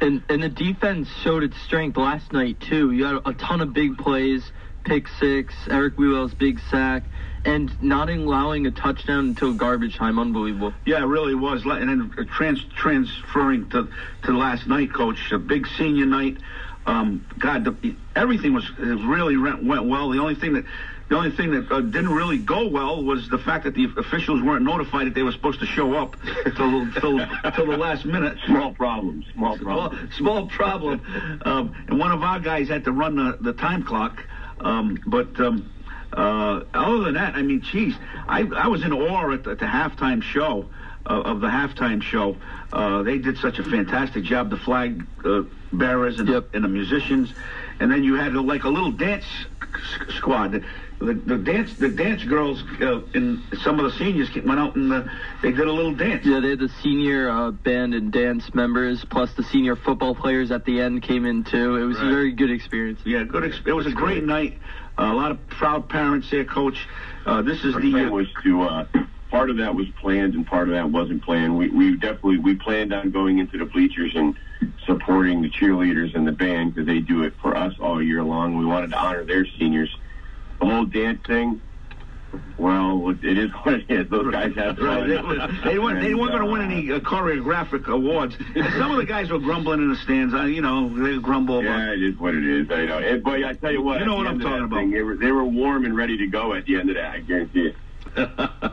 And 0.00 0.22
and 0.28 0.42
the 0.42 0.48
defense 0.48 1.08
showed 1.22 1.42
its 1.42 1.56
strength 1.62 1.96
last 1.96 2.32
night 2.32 2.60
too. 2.60 2.92
You 2.92 3.04
had 3.04 3.20
a 3.24 3.34
ton 3.34 3.60
of 3.60 3.72
big 3.72 3.98
plays, 3.98 4.50
pick 4.84 5.08
six, 5.20 5.54
Eric 5.68 5.96
Wewell's 5.96 6.34
big 6.34 6.60
sack, 6.70 7.04
and 7.44 7.70
not 7.82 8.08
allowing 8.08 8.66
a 8.66 8.70
touchdown 8.70 9.28
until 9.28 9.52
garbage 9.52 9.96
time. 9.96 10.18
Unbelievable. 10.18 10.72
Yeah, 10.84 11.02
it 11.02 11.06
really 11.06 11.34
was. 11.34 11.64
And 11.64 11.88
then 11.88 12.14
uh, 12.18 12.24
trans- 12.24 12.64
transferring 12.74 13.68
to 13.70 13.88
to 14.24 14.32
last 14.32 14.66
night, 14.66 14.92
Coach, 14.92 15.32
a 15.32 15.38
big 15.38 15.66
senior 15.76 16.06
night. 16.06 16.38
Um, 16.86 17.26
God, 17.38 17.64
the, 17.64 17.96
everything 18.14 18.54
was 18.54 18.64
it 18.78 18.84
really 18.84 19.36
went, 19.36 19.64
went 19.64 19.86
well. 19.86 20.10
The 20.10 20.20
only 20.20 20.36
thing 20.36 20.52
that 20.52 20.64
the 21.08 21.16
only 21.16 21.30
thing 21.30 21.50
that 21.52 21.70
uh, 21.70 21.80
didn't 21.80 22.12
really 22.14 22.38
go 22.38 22.66
well 22.68 23.02
was 23.04 23.28
the 23.28 23.38
fact 23.38 23.64
that 23.64 23.74
the 23.74 23.88
officials 23.96 24.42
weren't 24.42 24.64
notified 24.64 25.06
that 25.06 25.14
they 25.14 25.22
were 25.22 25.32
supposed 25.32 25.60
to 25.60 25.66
show 25.66 25.94
up 25.94 26.16
till 26.56 26.90
till, 26.92 27.18
till 27.54 27.66
the 27.66 27.76
last 27.76 28.04
minute. 28.04 28.38
Small 28.46 28.72
problems. 28.74 29.24
Small 29.34 29.56
Small, 29.58 29.88
problems. 29.88 30.14
small 30.16 30.46
problem. 30.48 31.40
Um, 31.44 31.74
and 31.88 31.98
one 31.98 32.10
of 32.12 32.22
our 32.22 32.40
guys 32.40 32.68
had 32.68 32.84
to 32.84 32.92
run 32.92 33.16
the, 33.16 33.38
the 33.40 33.52
time 33.52 33.82
clock. 33.84 34.24
Um, 34.60 34.98
but 35.06 35.38
um, 35.38 35.70
uh, 36.12 36.62
other 36.74 37.04
than 37.04 37.14
that, 37.14 37.34
I 37.34 37.42
mean, 37.42 37.60
geez, 37.60 37.94
I, 38.26 38.40
I 38.56 38.66
was 38.68 38.82
in 38.82 38.92
awe 38.92 39.30
at 39.32 39.44
the, 39.44 39.50
at 39.52 39.58
the 39.58 39.66
halftime 39.66 40.22
show. 40.22 40.68
Uh, 41.08 41.20
of 41.20 41.40
the 41.40 41.46
halftime 41.46 42.02
show, 42.02 42.36
uh, 42.72 43.00
they 43.04 43.16
did 43.16 43.38
such 43.38 43.60
a 43.60 43.62
fantastic 43.62 44.24
job. 44.24 44.50
The 44.50 44.56
flag 44.56 45.06
uh, 45.24 45.42
bearers 45.72 46.18
and, 46.18 46.28
Yep. 46.28 46.52
and 46.52 46.64
the 46.64 46.68
musicians, 46.68 47.32
and 47.78 47.92
then 47.92 48.02
you 48.02 48.14
had 48.16 48.34
like 48.34 48.64
a 48.64 48.68
little 48.68 48.90
dance 48.90 49.22
s- 49.62 50.14
squad. 50.16 50.64
The, 50.98 51.06
the, 51.06 51.14
the 51.14 51.38
dance, 51.38 51.74
the 51.78 51.88
dance 51.90 52.24
girls, 52.24 52.62
uh, 52.80 53.00
and 53.14 53.42
some 53.62 53.78
of 53.78 53.90
the 53.90 53.98
seniors 53.98 54.30
went 54.34 54.58
out 54.58 54.76
and 54.76 54.92
uh, 54.92 55.04
they 55.42 55.50
did 55.50 55.66
a 55.66 55.72
little 55.72 55.94
dance. 55.94 56.24
Yeah, 56.24 56.40
they 56.40 56.50
had 56.50 56.58
the 56.58 56.70
senior 56.82 57.28
uh, 57.28 57.50
band 57.50 57.92
and 57.94 58.10
dance 58.10 58.54
members, 58.54 59.04
plus 59.10 59.32
the 59.34 59.42
senior 59.44 59.76
football 59.76 60.14
players 60.14 60.50
at 60.50 60.64
the 60.64 60.80
end 60.80 61.02
came 61.02 61.26
in 61.26 61.44
too. 61.44 61.76
It 61.76 61.84
was 61.84 61.98
a 61.98 62.06
very 62.08 62.32
good 62.32 62.50
experience. 62.50 63.00
Yeah, 63.04 63.24
good. 63.24 63.44
Ex- 63.44 63.60
it 63.66 63.72
was 63.72 63.86
a 63.86 63.92
great 63.92 64.24
night. 64.24 64.58
Uh, 64.98 65.12
a 65.12 65.14
lot 65.14 65.30
of 65.30 65.46
proud 65.48 65.88
parents 65.88 66.30
there, 66.30 66.46
Coach. 66.46 66.88
Uh, 67.26 67.42
this 67.42 67.62
is 67.64 67.74
Our 67.74 67.80
the. 67.82 67.90
plan 67.90 68.06
Uh, 68.06 68.10
was 68.12 68.26
to 68.42 68.62
uh, 68.62 68.86
part 69.30 69.50
of 69.50 69.58
that 69.58 69.74
was 69.74 69.86
planned 70.00 70.34
and 70.34 70.46
part 70.46 70.68
of 70.68 70.74
that 70.74 70.90
wasn't 70.90 71.22
planned. 71.22 71.58
We 71.58 71.68
we 71.68 71.96
definitely 71.96 72.38
we 72.38 72.54
planned 72.54 72.94
on 72.94 73.10
going 73.10 73.38
into 73.38 73.58
the 73.58 73.66
bleachers 73.66 74.12
and 74.14 74.34
supporting 74.86 75.42
the 75.42 75.50
cheerleaders 75.50 76.14
and 76.16 76.26
the 76.26 76.32
band 76.32 76.74
because 76.74 76.86
they 76.86 77.00
do 77.00 77.24
it 77.24 77.34
for 77.42 77.54
us 77.54 77.74
all 77.80 78.02
year 78.02 78.22
long. 78.22 78.56
We 78.56 78.64
wanted 78.64 78.90
to 78.92 78.96
honor 78.98 79.24
their 79.24 79.44
seniors. 79.58 79.94
The 80.60 80.66
whole 80.66 80.84
dance 80.86 81.24
thing. 81.26 81.60
Well, 82.58 83.10
it 83.10 83.38
is 83.38 83.50
what 83.62 83.74
it 83.74 83.90
is. 83.90 84.08
Those 84.10 84.30
guys 84.32 84.54
have. 84.56 84.78
Right, 84.78 85.06
they, 85.06 85.16
were- 85.22 85.48
they 85.64 85.78
weren't. 85.78 86.00
They 86.02 86.14
weren't 86.14 86.32
going 86.32 86.44
to 86.44 86.50
win 86.52 86.60
any 86.70 86.90
uh, 86.92 86.98
choreographic 87.00 87.86
awards. 87.86 88.36
And 88.54 88.66
some 88.74 88.90
of 88.90 88.96
the 88.98 89.04
guys 89.06 89.30
were 89.30 89.38
grumbling 89.38 89.80
in 89.80 89.90
the 89.90 89.96
stands. 89.96 90.34
Uh, 90.34 90.42
you 90.42 90.60
know, 90.60 90.88
they 90.88 91.18
grumble 91.18 91.60
about. 91.60 91.78
Yeah, 91.78 91.92
it 91.92 92.02
is 92.02 92.18
what 92.18 92.34
it 92.34 92.44
is. 92.44 92.70
I 92.70 92.84
know. 92.86 92.98
And, 92.98 93.22
but 93.22 93.42
I 93.44 93.54
tell 93.54 93.72
you 93.72 93.82
what, 93.82 94.00
You 94.00 94.06
know 94.06 94.16
what 94.16 94.26
I'm 94.26 94.40
talking 94.40 94.64
about. 94.64 94.76
thing, 94.80 94.90
They 94.90 95.02
were 95.02 95.16
they 95.16 95.32
were 95.32 95.44
warm 95.44 95.84
and 95.84 95.96
ready 95.96 96.16
to 96.18 96.26
go 96.26 96.52
at 96.54 96.66
the 96.66 96.76
end 96.76 96.90
of 96.90 96.96
that. 96.96 97.10
I 97.14 97.20
guarantee 97.20 97.72
it. 98.16 98.30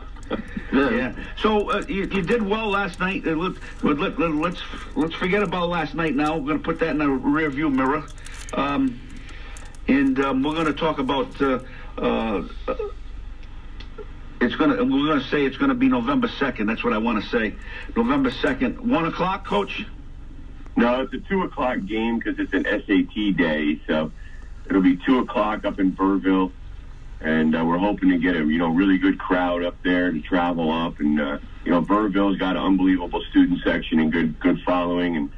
Yeah. 0.72 1.14
So 1.40 1.70
uh, 1.70 1.84
you, 1.88 2.02
you 2.06 2.22
did 2.22 2.42
well 2.42 2.68
last 2.68 2.98
night. 2.98 3.24
Uh, 3.24 3.32
let, 3.36 3.52
let, 3.84 4.18
let, 4.18 4.30
let's 4.34 4.60
let's 4.96 5.14
forget 5.14 5.42
about 5.42 5.68
last 5.68 5.94
night. 5.94 6.16
Now 6.16 6.36
we're 6.36 6.46
going 6.46 6.58
to 6.58 6.64
put 6.64 6.80
that 6.80 6.88
in 6.88 6.98
the 6.98 7.08
rear 7.08 7.48
view 7.50 7.70
mirror, 7.70 8.02
um, 8.54 8.98
and 9.86 10.18
um, 10.18 10.42
we're 10.42 10.54
going 10.54 10.66
to 10.66 10.72
talk 10.72 10.98
about. 10.98 11.40
Uh, 11.40 11.60
uh, 11.98 12.42
it's 14.40 14.54
gonna. 14.56 14.84
We're 14.84 15.08
gonna 15.08 15.24
say 15.24 15.44
it's 15.44 15.56
gonna 15.56 15.74
be 15.74 15.88
November 15.88 16.28
second. 16.28 16.66
That's 16.66 16.84
what 16.84 16.92
I 16.92 16.98
want 16.98 17.22
to 17.22 17.30
say. 17.30 17.54
November 17.96 18.30
second, 18.30 18.78
one 18.80 19.06
o'clock, 19.06 19.46
Coach. 19.46 19.86
No, 20.76 21.02
it's 21.02 21.14
a 21.14 21.18
two 21.18 21.42
o'clock 21.42 21.78
game 21.86 22.18
because 22.18 22.38
it's 22.38 22.52
an 22.52 22.64
SAT 22.64 23.36
day, 23.36 23.80
so 23.86 24.10
it'll 24.68 24.82
be 24.82 24.96
two 24.96 25.20
o'clock 25.20 25.64
up 25.64 25.78
in 25.78 25.90
Burrillville. 25.90 26.50
and 27.20 27.56
uh, 27.56 27.64
we're 27.64 27.78
hoping 27.78 28.10
to 28.10 28.18
get 28.18 28.36
a 28.36 28.40
you 28.44 28.58
know 28.58 28.68
really 28.68 28.98
good 28.98 29.18
crowd 29.18 29.64
up 29.64 29.76
there 29.82 30.10
to 30.10 30.20
travel 30.20 30.70
up, 30.70 30.98
and 31.00 31.20
uh, 31.20 31.38
you 31.64 31.70
know 31.70 31.80
Burrillville's 31.80 32.36
got 32.38 32.56
an 32.56 32.62
unbelievable 32.62 33.22
student 33.30 33.60
section 33.64 34.00
and 34.00 34.12
good 34.12 34.38
good 34.40 34.60
following, 34.62 35.16
and 35.16 35.30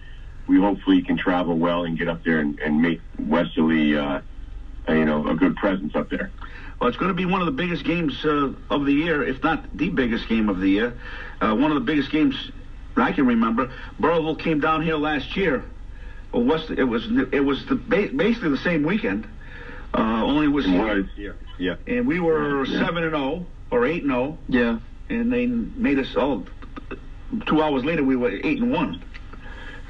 we 0.46 0.58
hopefully 0.58 1.02
can 1.02 1.16
travel 1.16 1.56
well 1.56 1.84
and 1.84 1.98
get 1.98 2.08
up 2.08 2.24
there 2.24 2.38
and, 2.40 2.58
and 2.60 2.80
make 2.80 3.00
Westerly, 3.18 3.96
uh, 3.96 4.20
you 4.88 5.04
know, 5.04 5.26
a 5.28 5.34
good 5.34 5.56
presence 5.56 5.94
up 5.94 6.10
there. 6.10 6.30
Well, 6.80 6.88
it's 6.88 6.98
going 6.98 7.08
to 7.08 7.14
be 7.14 7.24
one 7.24 7.40
of 7.40 7.46
the 7.46 7.52
biggest 7.52 7.84
games 7.84 8.24
uh, 8.24 8.52
of 8.70 8.84
the 8.84 8.92
year, 8.92 9.22
if 9.22 9.42
not 9.42 9.64
the 9.76 9.88
biggest 9.88 10.28
game 10.28 10.48
of 10.48 10.60
the 10.60 10.68
year. 10.68 10.98
Uh, 11.40 11.54
one 11.54 11.70
of 11.70 11.74
the 11.74 11.84
biggest 11.84 12.10
games 12.10 12.50
I 12.96 13.12
can 13.12 13.26
remember. 13.26 13.70
Burrillville 13.98 14.36
came 14.36 14.60
down 14.60 14.82
here 14.82 14.96
last 14.96 15.36
year. 15.36 15.64
Well, 16.32 16.44
West, 16.44 16.70
it 16.70 16.84
was 16.84 17.06
it 17.32 17.40
was 17.40 17.64
the, 17.66 17.76
basically 17.76 18.50
the 18.50 18.58
same 18.58 18.82
weekend. 18.82 19.26
Uh, 19.94 20.24
only 20.24 20.46
it 20.46 20.50
was, 20.50 20.66
was 20.66 21.06
yeah, 21.16 21.32
yeah. 21.58 21.76
And 21.86 22.06
we 22.06 22.20
were 22.20 22.66
seven 22.66 23.04
and 23.04 23.12
zero 23.12 23.46
or 23.70 23.86
eight 23.86 24.02
and 24.02 24.12
zero. 24.12 24.38
Yeah. 24.48 24.78
And 25.08 25.32
they 25.32 25.46
made 25.46 25.98
us 25.98 26.14
all. 26.16 26.46
Two 27.46 27.62
hours 27.62 27.84
later, 27.84 28.04
we 28.04 28.16
were 28.16 28.30
eight 28.30 28.60
and 28.60 28.72
one. 28.72 29.02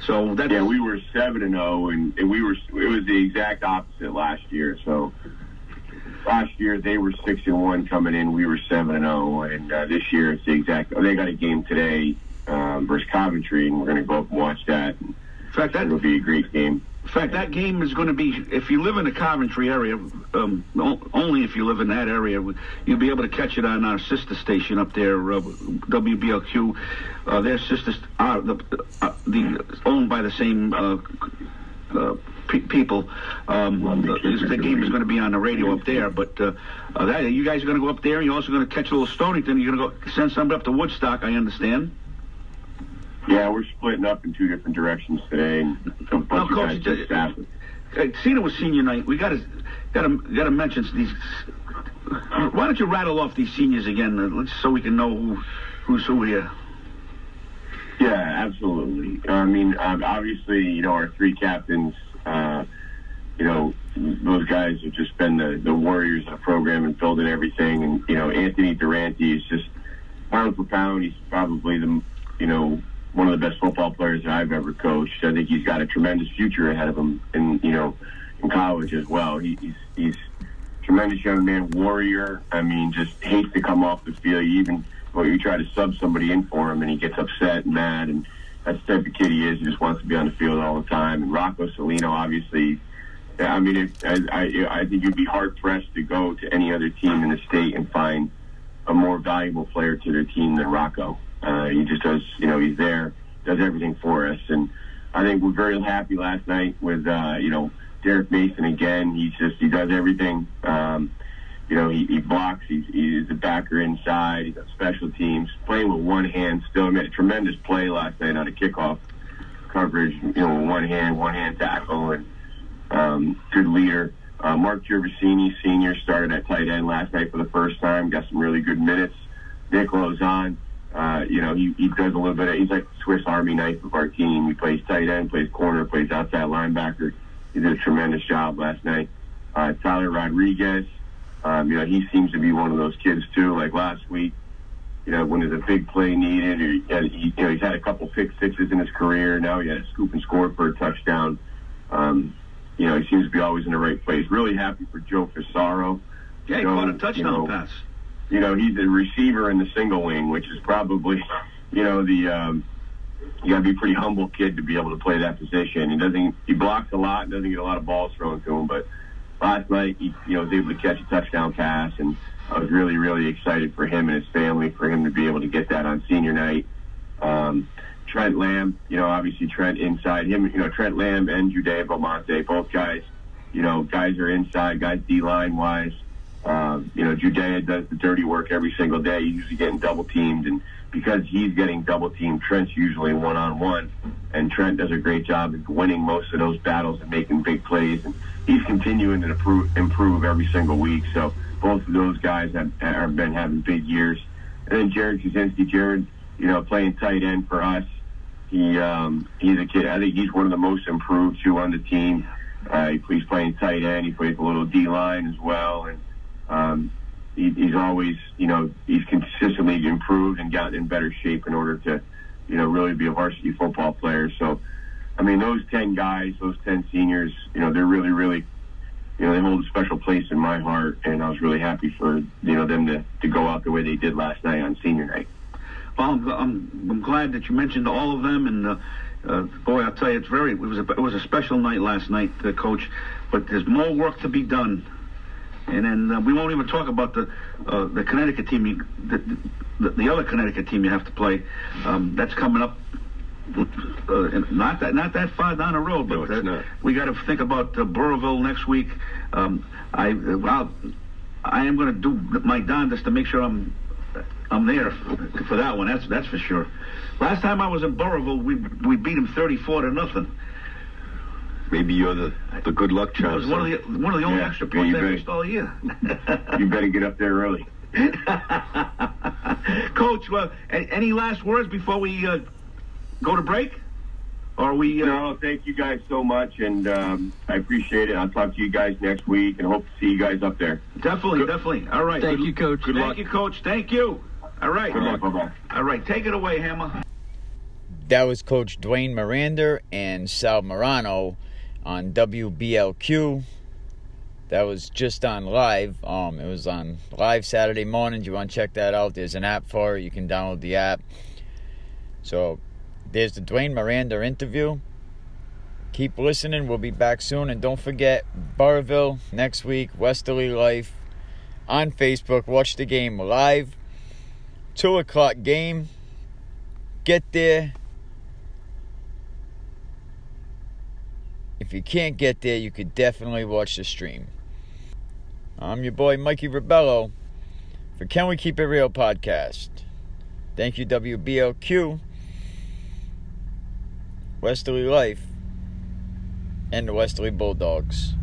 So 0.07 0.33
that 0.35 0.49
yeah, 0.49 0.63
we 0.63 0.79
were 0.79 0.99
seven 1.13 1.43
and 1.43 1.53
zero, 1.53 1.89
and, 1.89 2.17
and 2.17 2.29
we 2.29 2.41
were 2.41 2.53
it 2.53 2.87
was 2.87 3.05
the 3.05 3.25
exact 3.25 3.63
opposite 3.63 4.13
last 4.13 4.41
year. 4.49 4.77
So 4.85 5.13
last 6.25 6.57
year 6.57 6.79
they 6.79 6.97
were 6.97 7.13
six 7.25 7.41
and 7.45 7.61
one 7.61 7.85
coming 7.87 8.15
in, 8.15 8.31
we 8.31 8.45
were 8.45 8.57
seven 8.69 8.95
and 8.95 9.03
zero, 9.03 9.41
and 9.41 9.71
uh, 9.71 9.85
this 9.85 10.03
year 10.13 10.31
it's 10.31 10.45
the 10.45 10.53
exact. 10.53 10.93
They 10.95 11.13
got 11.13 11.27
a 11.27 11.33
game 11.33 11.65
today 11.65 12.15
um, 12.47 12.87
versus 12.87 13.05
Coventry, 13.11 13.67
and 13.67 13.77
we're 13.77 13.85
going 13.85 13.97
to 13.97 14.03
go 14.03 14.19
up 14.19 14.29
and 14.31 14.39
watch 14.39 14.59
that. 14.67 14.95
In 15.01 15.15
fact, 15.53 15.73
that 15.73 15.89
will 15.89 15.99
be 15.99 16.15
a 16.15 16.21
great 16.21 16.53
game. 16.53 16.87
In 17.07 17.13
fact, 17.13 17.31
that 17.31 17.51
game 17.51 17.81
is 17.81 17.93
going 17.93 18.09
to 18.09 18.13
be, 18.13 18.45
if 18.51 18.69
you 18.69 18.83
live 18.83 18.97
in 18.97 19.05
the 19.05 19.13
Coventry 19.13 19.69
area, 19.69 19.97
um, 20.33 20.65
only 21.13 21.45
if 21.45 21.55
you 21.55 21.65
live 21.65 21.79
in 21.79 21.87
that 21.87 22.09
area, 22.09 22.43
you'll 22.85 22.99
be 22.99 23.09
able 23.09 23.23
to 23.23 23.29
catch 23.29 23.57
it 23.57 23.63
on 23.63 23.85
our 23.85 23.97
sister 23.97 24.35
station 24.35 24.77
up 24.77 24.91
there, 24.91 25.15
uh, 25.31 25.39
WBLQ. 25.39 26.75
Uh, 27.25 27.39
their 27.39 27.59
sisters 27.59 27.97
are 28.19 28.41
the, 28.41 28.85
uh, 29.01 29.13
the 29.25 29.63
owned 29.85 30.09
by 30.09 30.21
the 30.21 30.31
same 30.31 30.73
uh, 30.73 30.97
uh, 31.97 32.15
pe- 32.49 32.59
people. 32.59 33.09
Um, 33.47 34.01
the, 34.01 34.45
the, 34.49 34.57
game 34.57 34.83
is 34.83 34.89
going 34.89 34.99
to 34.99 35.07
be 35.07 35.17
on 35.17 35.31
the 35.31 35.39
radio 35.39 35.77
up 35.77 35.85
there, 35.85 36.09
but 36.09 36.37
uh, 36.41 36.51
that, 36.93 37.23
you 37.23 37.45
guys 37.45 37.63
are 37.63 37.67
going 37.67 37.79
to 37.79 37.83
go 37.83 37.89
up 37.89 38.03
there. 38.03 38.17
And 38.17 38.25
you're 38.25 38.35
also 38.35 38.51
going 38.51 38.67
to 38.67 38.75
catch 38.75 38.91
a 38.91 38.93
little 38.93 39.07
Stonington. 39.07 39.61
You're 39.61 39.77
going 39.77 39.91
to 39.91 39.97
go 39.97 40.11
send 40.11 40.33
somebody 40.33 40.59
up 40.59 40.65
to 40.65 40.73
Woodstock. 40.73 41.23
I 41.23 41.35
understand. 41.35 41.95
Yeah, 43.27 43.49
we're 43.49 43.65
splitting 43.77 44.05
up 44.05 44.23
in 44.23 44.33
two 44.33 44.47
different 44.47 44.75
directions 44.75 45.19
today. 45.29 45.61
And 45.61 46.29
well, 46.29 46.47
Coach, 46.47 46.81
just, 46.81 47.11
uh, 47.11 47.33
Cena 48.23 48.41
was 48.41 48.55
senior 48.57 48.83
night. 48.83 49.05
We 49.05 49.17
got 49.17 49.29
to 49.29 49.45
got 49.93 50.03
to 50.03 50.17
got 50.17 50.45
to 50.45 50.51
mention 50.51 50.85
these. 50.95 51.11
Why 52.53 52.65
don't 52.65 52.79
you 52.79 52.85
rattle 52.85 53.19
off 53.19 53.35
these 53.35 53.53
seniors 53.53 53.85
again, 53.85 54.17
uh, 54.19 54.61
so 54.61 54.69
we 54.69 54.81
can 54.81 54.95
know 54.95 55.09
who, 55.09 55.35
who's 55.83 56.05
who 56.05 56.23
here? 56.23 56.49
Yeah, 57.99 58.13
absolutely. 58.13 59.29
I 59.29 59.43
mean, 59.43 59.75
obviously, 59.77 60.61
you 60.63 60.81
know, 60.83 60.91
our 60.91 61.09
three 61.09 61.33
captains. 61.33 61.95
Uh, 62.25 62.65
you 63.37 63.45
know, 63.45 63.73
those 63.95 64.45
guys 64.45 64.81
have 64.83 64.93
just 64.93 65.15
been 65.17 65.37
the, 65.37 65.59
the 65.63 65.73
warriors 65.73 66.25
of 66.27 66.31
the 66.31 66.37
program 66.37 66.85
and 66.85 66.97
filled 66.99 67.19
in 67.19 67.27
everything. 67.27 67.83
And 67.83 68.03
you 68.07 68.15
know, 68.15 68.31
Anthony 68.31 68.73
Durante 68.73 69.37
is 69.37 69.43
just 69.43 69.67
pound 70.31 70.55
for 70.55 70.63
pound. 70.63 71.03
He's 71.03 71.13
probably 71.29 71.77
the 71.77 72.01
you 72.39 72.47
know 72.47 72.81
one 73.13 73.27
of 73.27 73.39
the 73.39 73.49
best 73.49 73.59
football 73.59 73.91
players 73.91 74.23
that 74.23 74.31
I've 74.31 74.51
ever 74.51 74.73
coached. 74.73 75.23
I 75.23 75.33
think 75.33 75.49
he's 75.49 75.65
got 75.65 75.81
a 75.81 75.87
tremendous 75.87 76.29
future 76.29 76.71
ahead 76.71 76.87
of 76.87 76.97
him, 76.97 77.21
in 77.33 77.59
you 77.63 77.71
know, 77.71 77.95
in 78.43 78.49
college 78.49 78.93
as 78.93 79.07
well. 79.07 79.37
He, 79.37 79.57
he's 79.59 79.75
he's 79.95 80.15
tremendous 80.83 81.23
young 81.23 81.43
man, 81.43 81.69
warrior. 81.71 82.41
I 82.51 82.61
mean, 82.61 82.91
just 82.91 83.21
hates 83.23 83.51
to 83.53 83.61
come 83.61 83.83
off 83.83 84.05
the 84.05 84.13
field. 84.13 84.45
You 84.45 84.59
even 84.59 84.85
well, 85.13 85.25
you 85.25 85.39
try 85.39 85.57
to 85.57 85.65
sub 85.73 85.95
somebody 85.95 86.31
in 86.31 86.43
for 86.43 86.71
him, 86.71 86.81
and 86.81 86.91
he 86.91 86.97
gets 86.97 87.17
upset 87.17 87.65
and 87.65 87.73
mad, 87.73 88.09
and 88.09 88.27
that's 88.63 88.79
the 88.85 88.97
type 88.97 89.07
of 89.07 89.13
kid 89.13 89.31
he 89.31 89.47
is. 89.47 89.59
He 89.59 89.65
just 89.65 89.79
wants 89.79 90.01
to 90.01 90.07
be 90.07 90.15
on 90.15 90.27
the 90.27 90.31
field 90.33 90.59
all 90.59 90.81
the 90.81 90.87
time. 90.87 91.23
And 91.23 91.33
Rocco 91.33 91.67
Salino, 91.69 92.09
obviously. 92.09 92.79
I 93.39 93.59
mean, 93.59 93.75
if, 93.75 94.03
I, 94.03 94.17
I, 94.31 94.79
I 94.81 94.85
think 94.85 95.03
you'd 95.03 95.15
be 95.15 95.25
hard 95.25 95.57
pressed 95.57 95.93
to 95.93 96.01
go 96.01 96.33
to 96.33 96.53
any 96.53 96.73
other 96.73 96.89
team 96.89 97.23
in 97.23 97.29
the 97.29 97.39
state 97.47 97.75
and 97.75 97.89
find 97.91 98.31
a 98.87 98.93
more 98.93 99.19
valuable 99.19 99.65
player 99.65 99.95
to 99.95 100.11
their 100.11 100.23
team 100.23 100.55
than 100.55 100.67
Rocco. 100.67 101.17
Uh, 101.41 101.65
he 101.65 101.85
just 101.85 102.03
does, 102.03 102.21
you 102.39 102.47
know, 102.47 102.59
he's 102.59 102.77
there, 102.77 103.13
does 103.45 103.59
everything 103.59 103.95
for 103.95 104.27
us, 104.27 104.39
and 104.49 104.69
I 105.13 105.23
think 105.23 105.41
we're 105.41 105.51
very 105.51 105.81
happy 105.81 106.15
last 106.15 106.47
night 106.47 106.75
with, 106.81 107.07
uh, 107.07 107.37
you 107.39 107.49
know, 107.49 107.71
Derek 108.03 108.31
Mason 108.31 108.65
again. 108.65 109.13
He's 109.15 109.33
just 109.33 109.57
he 109.59 109.67
does 109.67 109.91
everything. 109.91 110.47
Um, 110.63 111.11
you 111.67 111.75
know, 111.75 111.89
he, 111.89 112.05
he 112.05 112.19
blocks. 112.19 112.63
He's, 112.67 112.85
he's 112.87 113.29
a 113.29 113.33
backer 113.33 113.81
inside. 113.81 114.45
He's 114.45 114.55
got 114.55 114.67
special 114.73 115.11
teams. 115.11 115.49
Playing 115.65 115.91
with 115.91 116.01
one 116.01 116.25
hand 116.25 116.63
still. 116.69 116.85
He 116.85 116.91
made 116.91 117.05
a 117.05 117.09
tremendous 117.09 117.55
play 117.63 117.89
last 117.89 118.19
night 118.19 118.37
on 118.37 118.47
a 118.47 118.51
kickoff 118.51 118.99
coverage. 119.69 120.15
You 120.21 120.33
know, 120.33 120.61
one 120.61 120.87
hand, 120.87 121.17
one 121.17 121.33
hand 121.33 121.59
tackle, 121.59 122.11
and 122.11 122.25
um, 122.91 123.41
good 123.51 123.67
leader. 123.67 124.13
Uh, 124.39 124.55
Mark 124.55 124.85
Gervasini, 124.85 125.53
senior, 125.63 125.95
started 125.95 126.31
at 126.31 126.47
tight 126.47 126.69
end 126.69 126.87
last 126.87 127.11
night 127.11 127.31
for 127.31 127.37
the 127.37 127.49
first 127.49 127.79
time. 127.81 128.09
Got 128.09 128.29
some 128.29 128.37
really 128.37 128.61
good 128.61 128.79
minutes. 128.79 129.15
Nick 129.71 129.89
Lozon 129.89 130.55
uh, 130.97 131.23
you 131.29 131.41
know, 131.41 131.53
he, 131.53 131.75
he 131.77 131.89
does 131.89 132.15
a 132.15 132.17
little 132.17 132.33
bit 132.33 132.47
of, 132.47 132.55
he's 132.55 132.71
like 132.71 132.87
Swiss 133.03 133.21
Army 133.27 133.53
knife 133.53 133.83
of 133.83 133.93
our 133.93 134.07
team. 134.07 134.47
He 134.47 134.55
plays 134.55 134.81
tight 134.87 135.07
end, 135.07 135.29
plays 135.29 135.47
corner, 135.51 135.85
plays 135.85 136.09
outside 136.09 136.45
linebacker. 136.45 137.13
He 137.53 137.59
did 137.59 137.71
a 137.71 137.77
tremendous 137.77 138.23
job 138.23 138.57
last 138.57 138.83
night. 138.83 139.07
Uh, 139.55 139.73
Tyler 139.73 140.09
Rodriguez, 140.09 140.87
um, 141.43 141.71
you 141.71 141.77
know, 141.77 141.85
he 141.85 142.07
seems 142.11 142.31
to 142.31 142.39
be 142.39 142.51
one 142.51 142.71
of 142.71 142.79
those 142.79 142.95
kids 142.95 143.23
too. 143.35 143.55
Like 143.55 143.73
last 143.73 144.09
week, 144.09 144.33
you 145.05 145.11
know, 145.11 145.23
when 145.23 145.41
there's 145.41 145.53
a 145.53 145.63
big 145.63 145.87
play 145.87 146.15
needed, 146.15 146.61
or 146.61 147.01
he, 147.03 147.09
he, 147.09 147.33
you 147.37 147.43
know, 147.43 147.49
he's 147.51 147.61
had 147.61 147.75
a 147.75 147.79
couple 147.79 148.07
pick 148.07 148.31
sixes 148.39 148.71
in 148.71 148.79
his 148.79 148.89
career. 148.89 149.39
Now 149.39 149.59
he 149.59 149.69
had 149.69 149.77
a 149.77 149.85
scoop 149.93 150.13
and 150.13 150.21
score 150.23 150.51
for 150.53 150.69
a 150.69 150.75
touchdown. 150.75 151.37
Um, 151.91 152.35
you 152.77 152.87
know, 152.87 152.99
he 152.99 153.07
seems 153.07 153.25
to 153.25 153.29
be 153.29 153.39
always 153.39 153.67
in 153.67 153.71
the 153.71 153.77
right 153.77 154.03
place. 154.03 154.25
Really 154.31 154.55
happy 154.55 154.87
for 154.91 154.99
Joe 154.99 155.27
Fisaro. 155.27 156.01
Yeah, 156.47 156.57
he 156.57 156.63
Joe, 156.63 156.73
caught 156.73 156.89
a 156.89 156.93
touchdown 156.93 157.15
you 157.17 157.23
know, 157.23 157.47
pass 157.47 157.69
you 158.29 158.39
know, 158.39 158.55
he's 158.55 158.77
a 158.77 158.87
receiver 158.87 159.49
in 159.49 159.57
the 159.57 159.69
single 159.75 160.03
wing, 160.03 160.29
which 160.29 160.45
is 160.45 160.59
probably, 160.63 161.23
you 161.71 161.83
know, 161.83 162.03
the 162.03 162.27
um, 162.27 162.65
you 163.43 163.51
got 163.51 163.57
to 163.57 163.63
be 163.63 163.71
a 163.71 163.73
pretty 163.73 163.93
humble 163.93 164.27
kid 164.29 164.57
to 164.57 164.63
be 164.63 164.75
able 164.75 164.91
to 164.91 165.01
play 165.03 165.17
that 165.19 165.39
position. 165.39 165.89
He 165.89 165.97
doesn't 165.97 166.35
he 166.45 166.53
blocks 166.53 166.91
a 166.91 166.97
lot, 166.97 167.29
doesn't 167.29 167.49
get 167.49 167.59
a 167.59 167.63
lot 167.63 167.77
of 167.77 167.85
balls 167.85 168.11
thrown 168.15 168.41
to 168.41 168.55
him, 168.57 168.67
but 168.67 168.87
last 169.41 169.69
night 169.69 169.97
he 169.99 170.13
you 170.27 170.35
know 170.35 170.43
was 170.43 170.53
able 170.53 170.69
to 170.69 170.81
catch 170.81 170.99
a 170.99 171.03
touchdown 171.05 171.53
pass, 171.53 171.93
and 171.99 172.17
I 172.49 172.59
was 172.59 172.69
really 172.69 172.97
really 172.97 173.27
excited 173.27 173.73
for 173.75 173.87
him 173.87 174.09
and 174.09 174.21
his 174.21 174.31
family 174.33 174.69
for 174.71 174.89
him 174.89 175.03
to 175.05 175.11
be 175.11 175.27
able 175.27 175.41
to 175.41 175.47
get 175.47 175.69
that 175.69 175.85
on 175.85 176.03
senior 176.09 176.33
night. 176.33 176.65
Um, 177.21 177.69
Trent 178.07 178.37
Lamb, 178.37 178.79
you 178.87 178.97
know, 178.97 179.05
obviously 179.05 179.47
Trent 179.47 179.77
inside 179.77 180.27
him, 180.27 180.49
you 180.49 180.57
know, 180.57 180.69
Trent 180.69 180.97
Lamb 180.97 181.29
and 181.29 181.51
Judea 181.51 181.85
Belmonte, 181.85 182.41
both 182.43 182.71
guys, 182.71 183.03
you 183.51 183.61
know, 183.61 183.83
guys 183.83 184.17
are 184.17 184.29
inside, 184.29 184.79
guys 184.79 184.99
D 185.07 185.21
line 185.21 185.57
wise. 185.57 185.91
Um, 186.47 186.91
you 186.95 187.03
know, 187.03 187.13
Judea 187.13 187.61
does 187.61 187.87
the 187.89 187.95
dirty 187.95 188.23
work 188.23 188.51
every 188.51 188.73
single 188.77 188.99
day. 188.99 189.21
He's 189.21 189.35
usually 189.35 189.57
getting 189.57 189.79
double 189.79 190.05
teamed, 190.05 190.47
and 190.47 190.61
because 190.91 191.25
he's 191.25 191.53
getting 191.53 191.81
double 191.81 192.09
teamed, 192.09 192.41
Trent's 192.41 192.75
usually 192.75 193.13
one 193.13 193.35
on 193.35 193.59
one, 193.59 193.91
and 194.33 194.49
Trent 194.49 194.77
does 194.77 194.91
a 194.91 194.97
great 194.97 195.25
job 195.25 195.53
of 195.53 195.67
winning 195.67 195.99
most 195.99 196.31
of 196.31 196.39
those 196.39 196.57
battles 196.59 197.01
and 197.01 197.09
making 197.09 197.43
big 197.43 197.65
plays. 197.65 198.05
And 198.05 198.15
he's 198.45 198.63
continuing 198.63 199.21
to 199.21 199.31
improve, 199.31 199.75
improve 199.75 200.23
every 200.23 200.47
single 200.47 200.77
week. 200.77 201.03
So 201.13 201.33
both 201.61 201.85
of 201.85 201.91
those 201.91 202.17
guys 202.19 202.53
have, 202.53 202.71
have 202.79 203.15
been 203.15 203.33
having 203.33 203.59
big 203.59 203.83
years. 203.83 204.17
And 204.67 204.79
then 204.79 204.91
Jared 204.91 205.21
Kaczynski, 205.21 205.67
Jared, 205.67 206.07
you 206.37 206.47
know, 206.47 206.63
playing 206.63 206.95
tight 206.95 207.23
end 207.23 207.49
for 207.49 207.61
us. 207.61 207.83
He 208.49 208.79
um, 208.79 209.27
he's 209.39 209.59
a 209.59 209.65
kid. 209.65 209.85
I 209.85 209.99
think 209.99 210.15
he's 210.15 210.31
one 210.31 210.45
of 210.45 210.51
the 210.51 210.57
most 210.57 210.87
improved 210.87 211.43
too 211.43 211.57
on 211.57 211.71
the 211.71 211.79
team. 211.79 212.25
Uh, 212.69 212.91
he, 212.91 213.01
he's 213.09 213.25
playing 213.25 213.55
tight 213.55 213.83
end. 213.83 214.05
He 214.05 214.13
plays 214.13 214.37
a 214.37 214.41
little 214.41 214.65
D 214.65 214.87
line 214.87 215.27
as 215.27 215.37
well, 215.37 215.85
and 215.85 215.99
um, 216.49 216.91
he, 217.37 217.51
he's 217.51 217.75
always, 217.75 218.17
you 218.37 218.47
know, 218.47 218.71
he's 218.85 219.05
consistently 219.05 219.85
improved 219.85 220.39
and 220.39 220.51
gotten 220.51 220.75
in 220.75 220.87
better 220.87 221.13
shape 221.23 221.47
in 221.47 221.53
order 221.53 221.77
to, 221.77 222.01
you 222.47 222.57
know, 222.57 222.65
really 222.65 222.93
be 222.93 223.05
a 223.05 223.11
varsity 223.11 223.51
football 223.51 223.93
player. 223.93 224.29
So, 224.39 224.59
I 225.17 225.21
mean, 225.21 225.39
those 225.39 225.61
10 225.69 225.95
guys, 225.95 226.33
those 226.39 226.55
10 226.65 226.89
seniors, 226.91 227.31
you 227.53 227.61
know, 227.61 227.71
they're 227.71 227.85
really, 227.85 228.09
really, 228.09 228.43
you 229.19 229.25
know, 229.25 229.33
they 229.33 229.39
hold 229.39 229.63
a 229.63 229.67
special 229.67 229.99
place 229.99 230.25
in 230.31 230.39
my 230.39 230.59
heart. 230.59 230.97
And 231.03 231.23
I 231.23 231.29
was 231.29 231.39
really 231.39 231.59
happy 231.59 231.89
for, 231.97 232.17
you 232.17 232.27
know, 232.41 232.65
them 232.65 232.87
to, 232.87 233.05
to 233.21 233.27
go 233.27 233.47
out 233.47 233.63
the 233.63 233.71
way 233.71 233.83
they 233.83 233.95
did 233.95 234.15
last 234.15 234.43
night 234.43 234.61
on 234.61 234.75
senior 234.83 235.05
night. 235.05 235.27
Well, 235.97 236.11
I'm, 236.11 236.91
I'm, 236.91 237.01
glad 237.01 237.33
that 237.33 237.49
you 237.49 237.55
mentioned 237.55 237.87
all 237.87 238.15
of 238.15 238.23
them. 238.23 238.47
And, 238.47 238.67
uh, 238.67 238.75
uh, 239.27 239.41
boy, 239.41 239.81
I'll 239.81 239.91
tell 239.91 240.11
you, 240.11 240.19
it's 240.19 240.27
very, 240.27 240.51
it 240.51 240.59
was 240.59 240.77
a, 240.77 240.91
it 240.91 240.99
was 240.99 241.13
a 241.13 241.19
special 241.19 241.57
night 241.57 241.81
last 241.81 242.09
night, 242.09 242.31
uh, 242.43 242.51
Coach. 242.51 242.89
But 243.31 243.47
there's 243.47 243.67
more 243.67 243.91
work 243.91 244.19
to 244.21 244.27
be 244.27 244.43
done 244.43 244.85
and 245.67 245.85
then 245.85 246.11
uh, 246.11 246.19
we 246.21 246.33
won't 246.33 246.51
even 246.51 246.67
talk 246.67 246.87
about 246.87 247.13
the 247.13 247.29
uh, 247.67 247.85
the 247.85 248.03
Connecticut 248.03 248.47
team, 248.47 248.65
you, 248.65 248.85
the, 249.05 249.37
the, 249.79 249.89
the 249.91 250.09
other 250.11 250.23
Connecticut 250.23 250.67
team 250.67 250.83
you 250.83 250.89
have 250.89 251.05
to 251.05 251.11
play. 251.11 251.43
Um, 251.85 252.15
that's 252.15 252.33
coming 252.33 252.61
up. 252.61 252.77
Uh, 254.09 254.41
not 254.51 254.79
that 254.81 254.93
not 254.93 255.13
that 255.13 255.29
far 255.31 255.55
down 255.55 255.73
the 255.73 255.79
road, 255.79 256.09
but 256.09 256.15
No, 256.15 256.23
it's 256.23 256.31
uh, 256.31 256.41
not. 256.41 256.65
we 256.83 256.93
got 256.93 257.05
to 257.05 257.13
think 257.25 257.39
about 257.39 257.77
uh, 257.77 257.83
Burrillville 257.85 258.39
next 258.39 258.67
week. 258.67 258.87
Um, 259.33 259.65
I 259.93 260.13
well, 260.13 260.71
I 261.43 261.65
am 261.65 261.75
going 261.77 261.93
to 261.93 261.99
do 261.99 262.39
my 262.41 262.59
darndest 262.59 263.05
to 263.05 263.11
make 263.11 263.25
sure 263.27 263.41
I'm 263.41 263.73
I'm 264.51 264.65
there 264.65 264.91
for 265.47 265.55
that 265.57 265.77
one. 265.77 265.87
That's 265.87 266.07
that's 266.07 266.27
for 266.27 266.37
sure. 266.37 266.67
Last 267.19 267.41
time 267.41 267.61
I 267.61 267.67
was 267.67 267.83
in 267.83 267.95
Burrillville, 267.95 268.43
we 268.43 268.55
we 268.85 268.95
beat 268.95 269.17
him 269.17 269.27
34 269.33 269.81
to 269.81 269.91
nothing. 269.91 270.31
Maybe 271.71 271.93
you're 271.93 272.13
the 272.15 272.33
the 272.63 272.71
good 272.71 272.91
luck 272.91 273.09
It 273.19 273.25
was 273.25 273.45
charm. 273.45 273.49
one 273.51 273.71
of 273.73 273.83
the 273.93 273.99
one 273.99 274.13
of 274.13 274.19
the 274.21 274.25
only 274.25 274.39
Yeah, 274.39 274.47
extra 274.49 274.67
yeah, 274.67 274.73
points 274.73 274.91
you 274.91 274.97
I 275.07 275.11
missed 275.11 275.27
all 275.27 275.45
year. 275.45 275.73
You 276.59 276.67
better 276.67 276.87
get 276.87 277.03
up 277.03 277.17
there 277.17 277.33
early. 277.33 277.65
Coach, 279.95 280.29
well, 280.29 280.51
a- 280.71 280.87
any 280.93 281.13
last 281.13 281.43
words 281.43 281.67
before 281.69 281.97
we 281.99 282.25
uh, 282.25 282.39
go 283.23 283.35
to 283.35 283.41
break? 283.41 283.73
Or 284.57 284.73
we? 284.73 285.03
Uh, 285.03 285.05
No, 285.05 285.37
thank 285.39 285.65
you 285.67 285.75
guys 285.75 285.99
so 286.09 286.23
much, 286.23 286.59
and 286.59 286.87
um, 286.87 287.33
I 287.47 287.55
appreciate 287.55 288.09
it. 288.09 288.15
I'll 288.15 288.29
talk 288.29 288.55
to 288.55 288.61
you 288.61 288.69
guys 288.69 288.95
next 289.01 289.27
week, 289.27 289.59
and 289.59 289.67
hope 289.67 289.83
to 289.83 289.89
see 289.99 290.11
you 290.11 290.17
guys 290.19 290.41
up 290.41 290.57
there. 290.57 290.81
Definitely, 291.01 291.45
definitely. 291.45 291.87
All 291.91 292.03
right. 292.05 292.21
Thank 292.21 292.39
Good- 292.39 292.45
you, 292.47 292.53
Coach. 292.53 292.81
Good 292.81 292.95
Thank 292.95 293.07
luck. 293.07 293.17
you, 293.17 293.25
Coach. 293.25 293.61
Thank 293.63 293.91
you. 293.91 294.23
All 294.61 294.69
right. 294.71 294.91
Good 294.93 295.03
luck. 295.03 295.19
Bye-bye. 295.21 295.51
All 295.71 295.83
right. 295.83 296.03
Take 296.05 296.25
it 296.25 296.33
away, 296.33 296.59
Hammer. 296.59 297.03
That 298.07 298.23
was 298.23 298.41
Coach 298.41 298.79
Dwayne 298.79 299.13
Miranda 299.13 299.79
and 299.91 300.29
Sal 300.29 300.61
Morano 300.63 301.37
on 301.87 302.11
WBLQ. 302.11 303.43
That 304.49 304.63
was 304.63 304.89
just 304.89 305.23
on 305.23 305.45
live. 305.45 306.03
Um, 306.03 306.37
it 306.37 306.47
was 306.47 306.67
on 306.67 306.97
live 307.17 307.45
Saturday 307.45 307.85
mornings. 307.85 308.27
You 308.27 308.33
want 308.33 308.51
to 308.51 308.55
check 308.55 308.73
that 308.73 308.93
out? 308.93 309.13
There's 309.13 309.35
an 309.35 309.45
app 309.45 309.69
for 309.69 309.97
it. 309.97 310.01
You 310.01 310.11
can 310.11 310.27
download 310.27 310.59
the 310.59 310.75
app. 310.75 311.01
So 312.23 312.59
there's 313.09 313.33
the 313.33 313.41
Dwayne 313.41 313.73
Miranda 313.73 314.21
interview. 314.21 314.79
Keep 315.93 316.17
listening. 316.17 316.67
We'll 316.67 316.77
be 316.77 316.91
back 316.91 317.21
soon. 317.21 317.49
And 317.49 317.61
don't 317.61 317.79
forget, 317.79 318.25
Burrillville 318.57 319.19
next 319.31 319.63
week, 319.63 319.89
Westerly 319.97 320.49
Life 320.49 320.93
on 321.69 321.91
Facebook. 321.91 322.47
Watch 322.47 322.75
the 322.75 322.85
game 322.85 323.17
live. 323.17 323.77
2 324.75 324.97
o'clock 324.97 325.37
game. 325.41 325.87
Get 327.05 327.23
there. 327.31 327.73
If 331.59 331.73
you 331.73 331.81
can't 331.81 332.17
get 332.17 332.41
there, 332.41 332.57
you 332.57 332.69
could 332.69 332.93
definitely 332.93 333.43
watch 333.43 333.77
the 333.77 333.83
stream. 333.83 334.27
I'm 335.57 335.83
your 335.83 335.91
boy 335.91 336.17
Mikey 336.17 336.47
Ribello 336.47 337.11
for 337.97 338.05
Can 338.05 338.27
We 338.27 338.37
Keep 338.37 338.59
It 338.59 338.65
Real 338.67 338.91
podcast. 338.91 339.69
Thank 340.55 340.77
you, 340.77 340.85
WBLQ, 340.85 341.99
Westerly 344.39 344.83
Life, 344.83 345.21
and 346.71 346.87
the 346.87 346.93
Westerly 346.93 347.31
Bulldogs. 347.31 348.13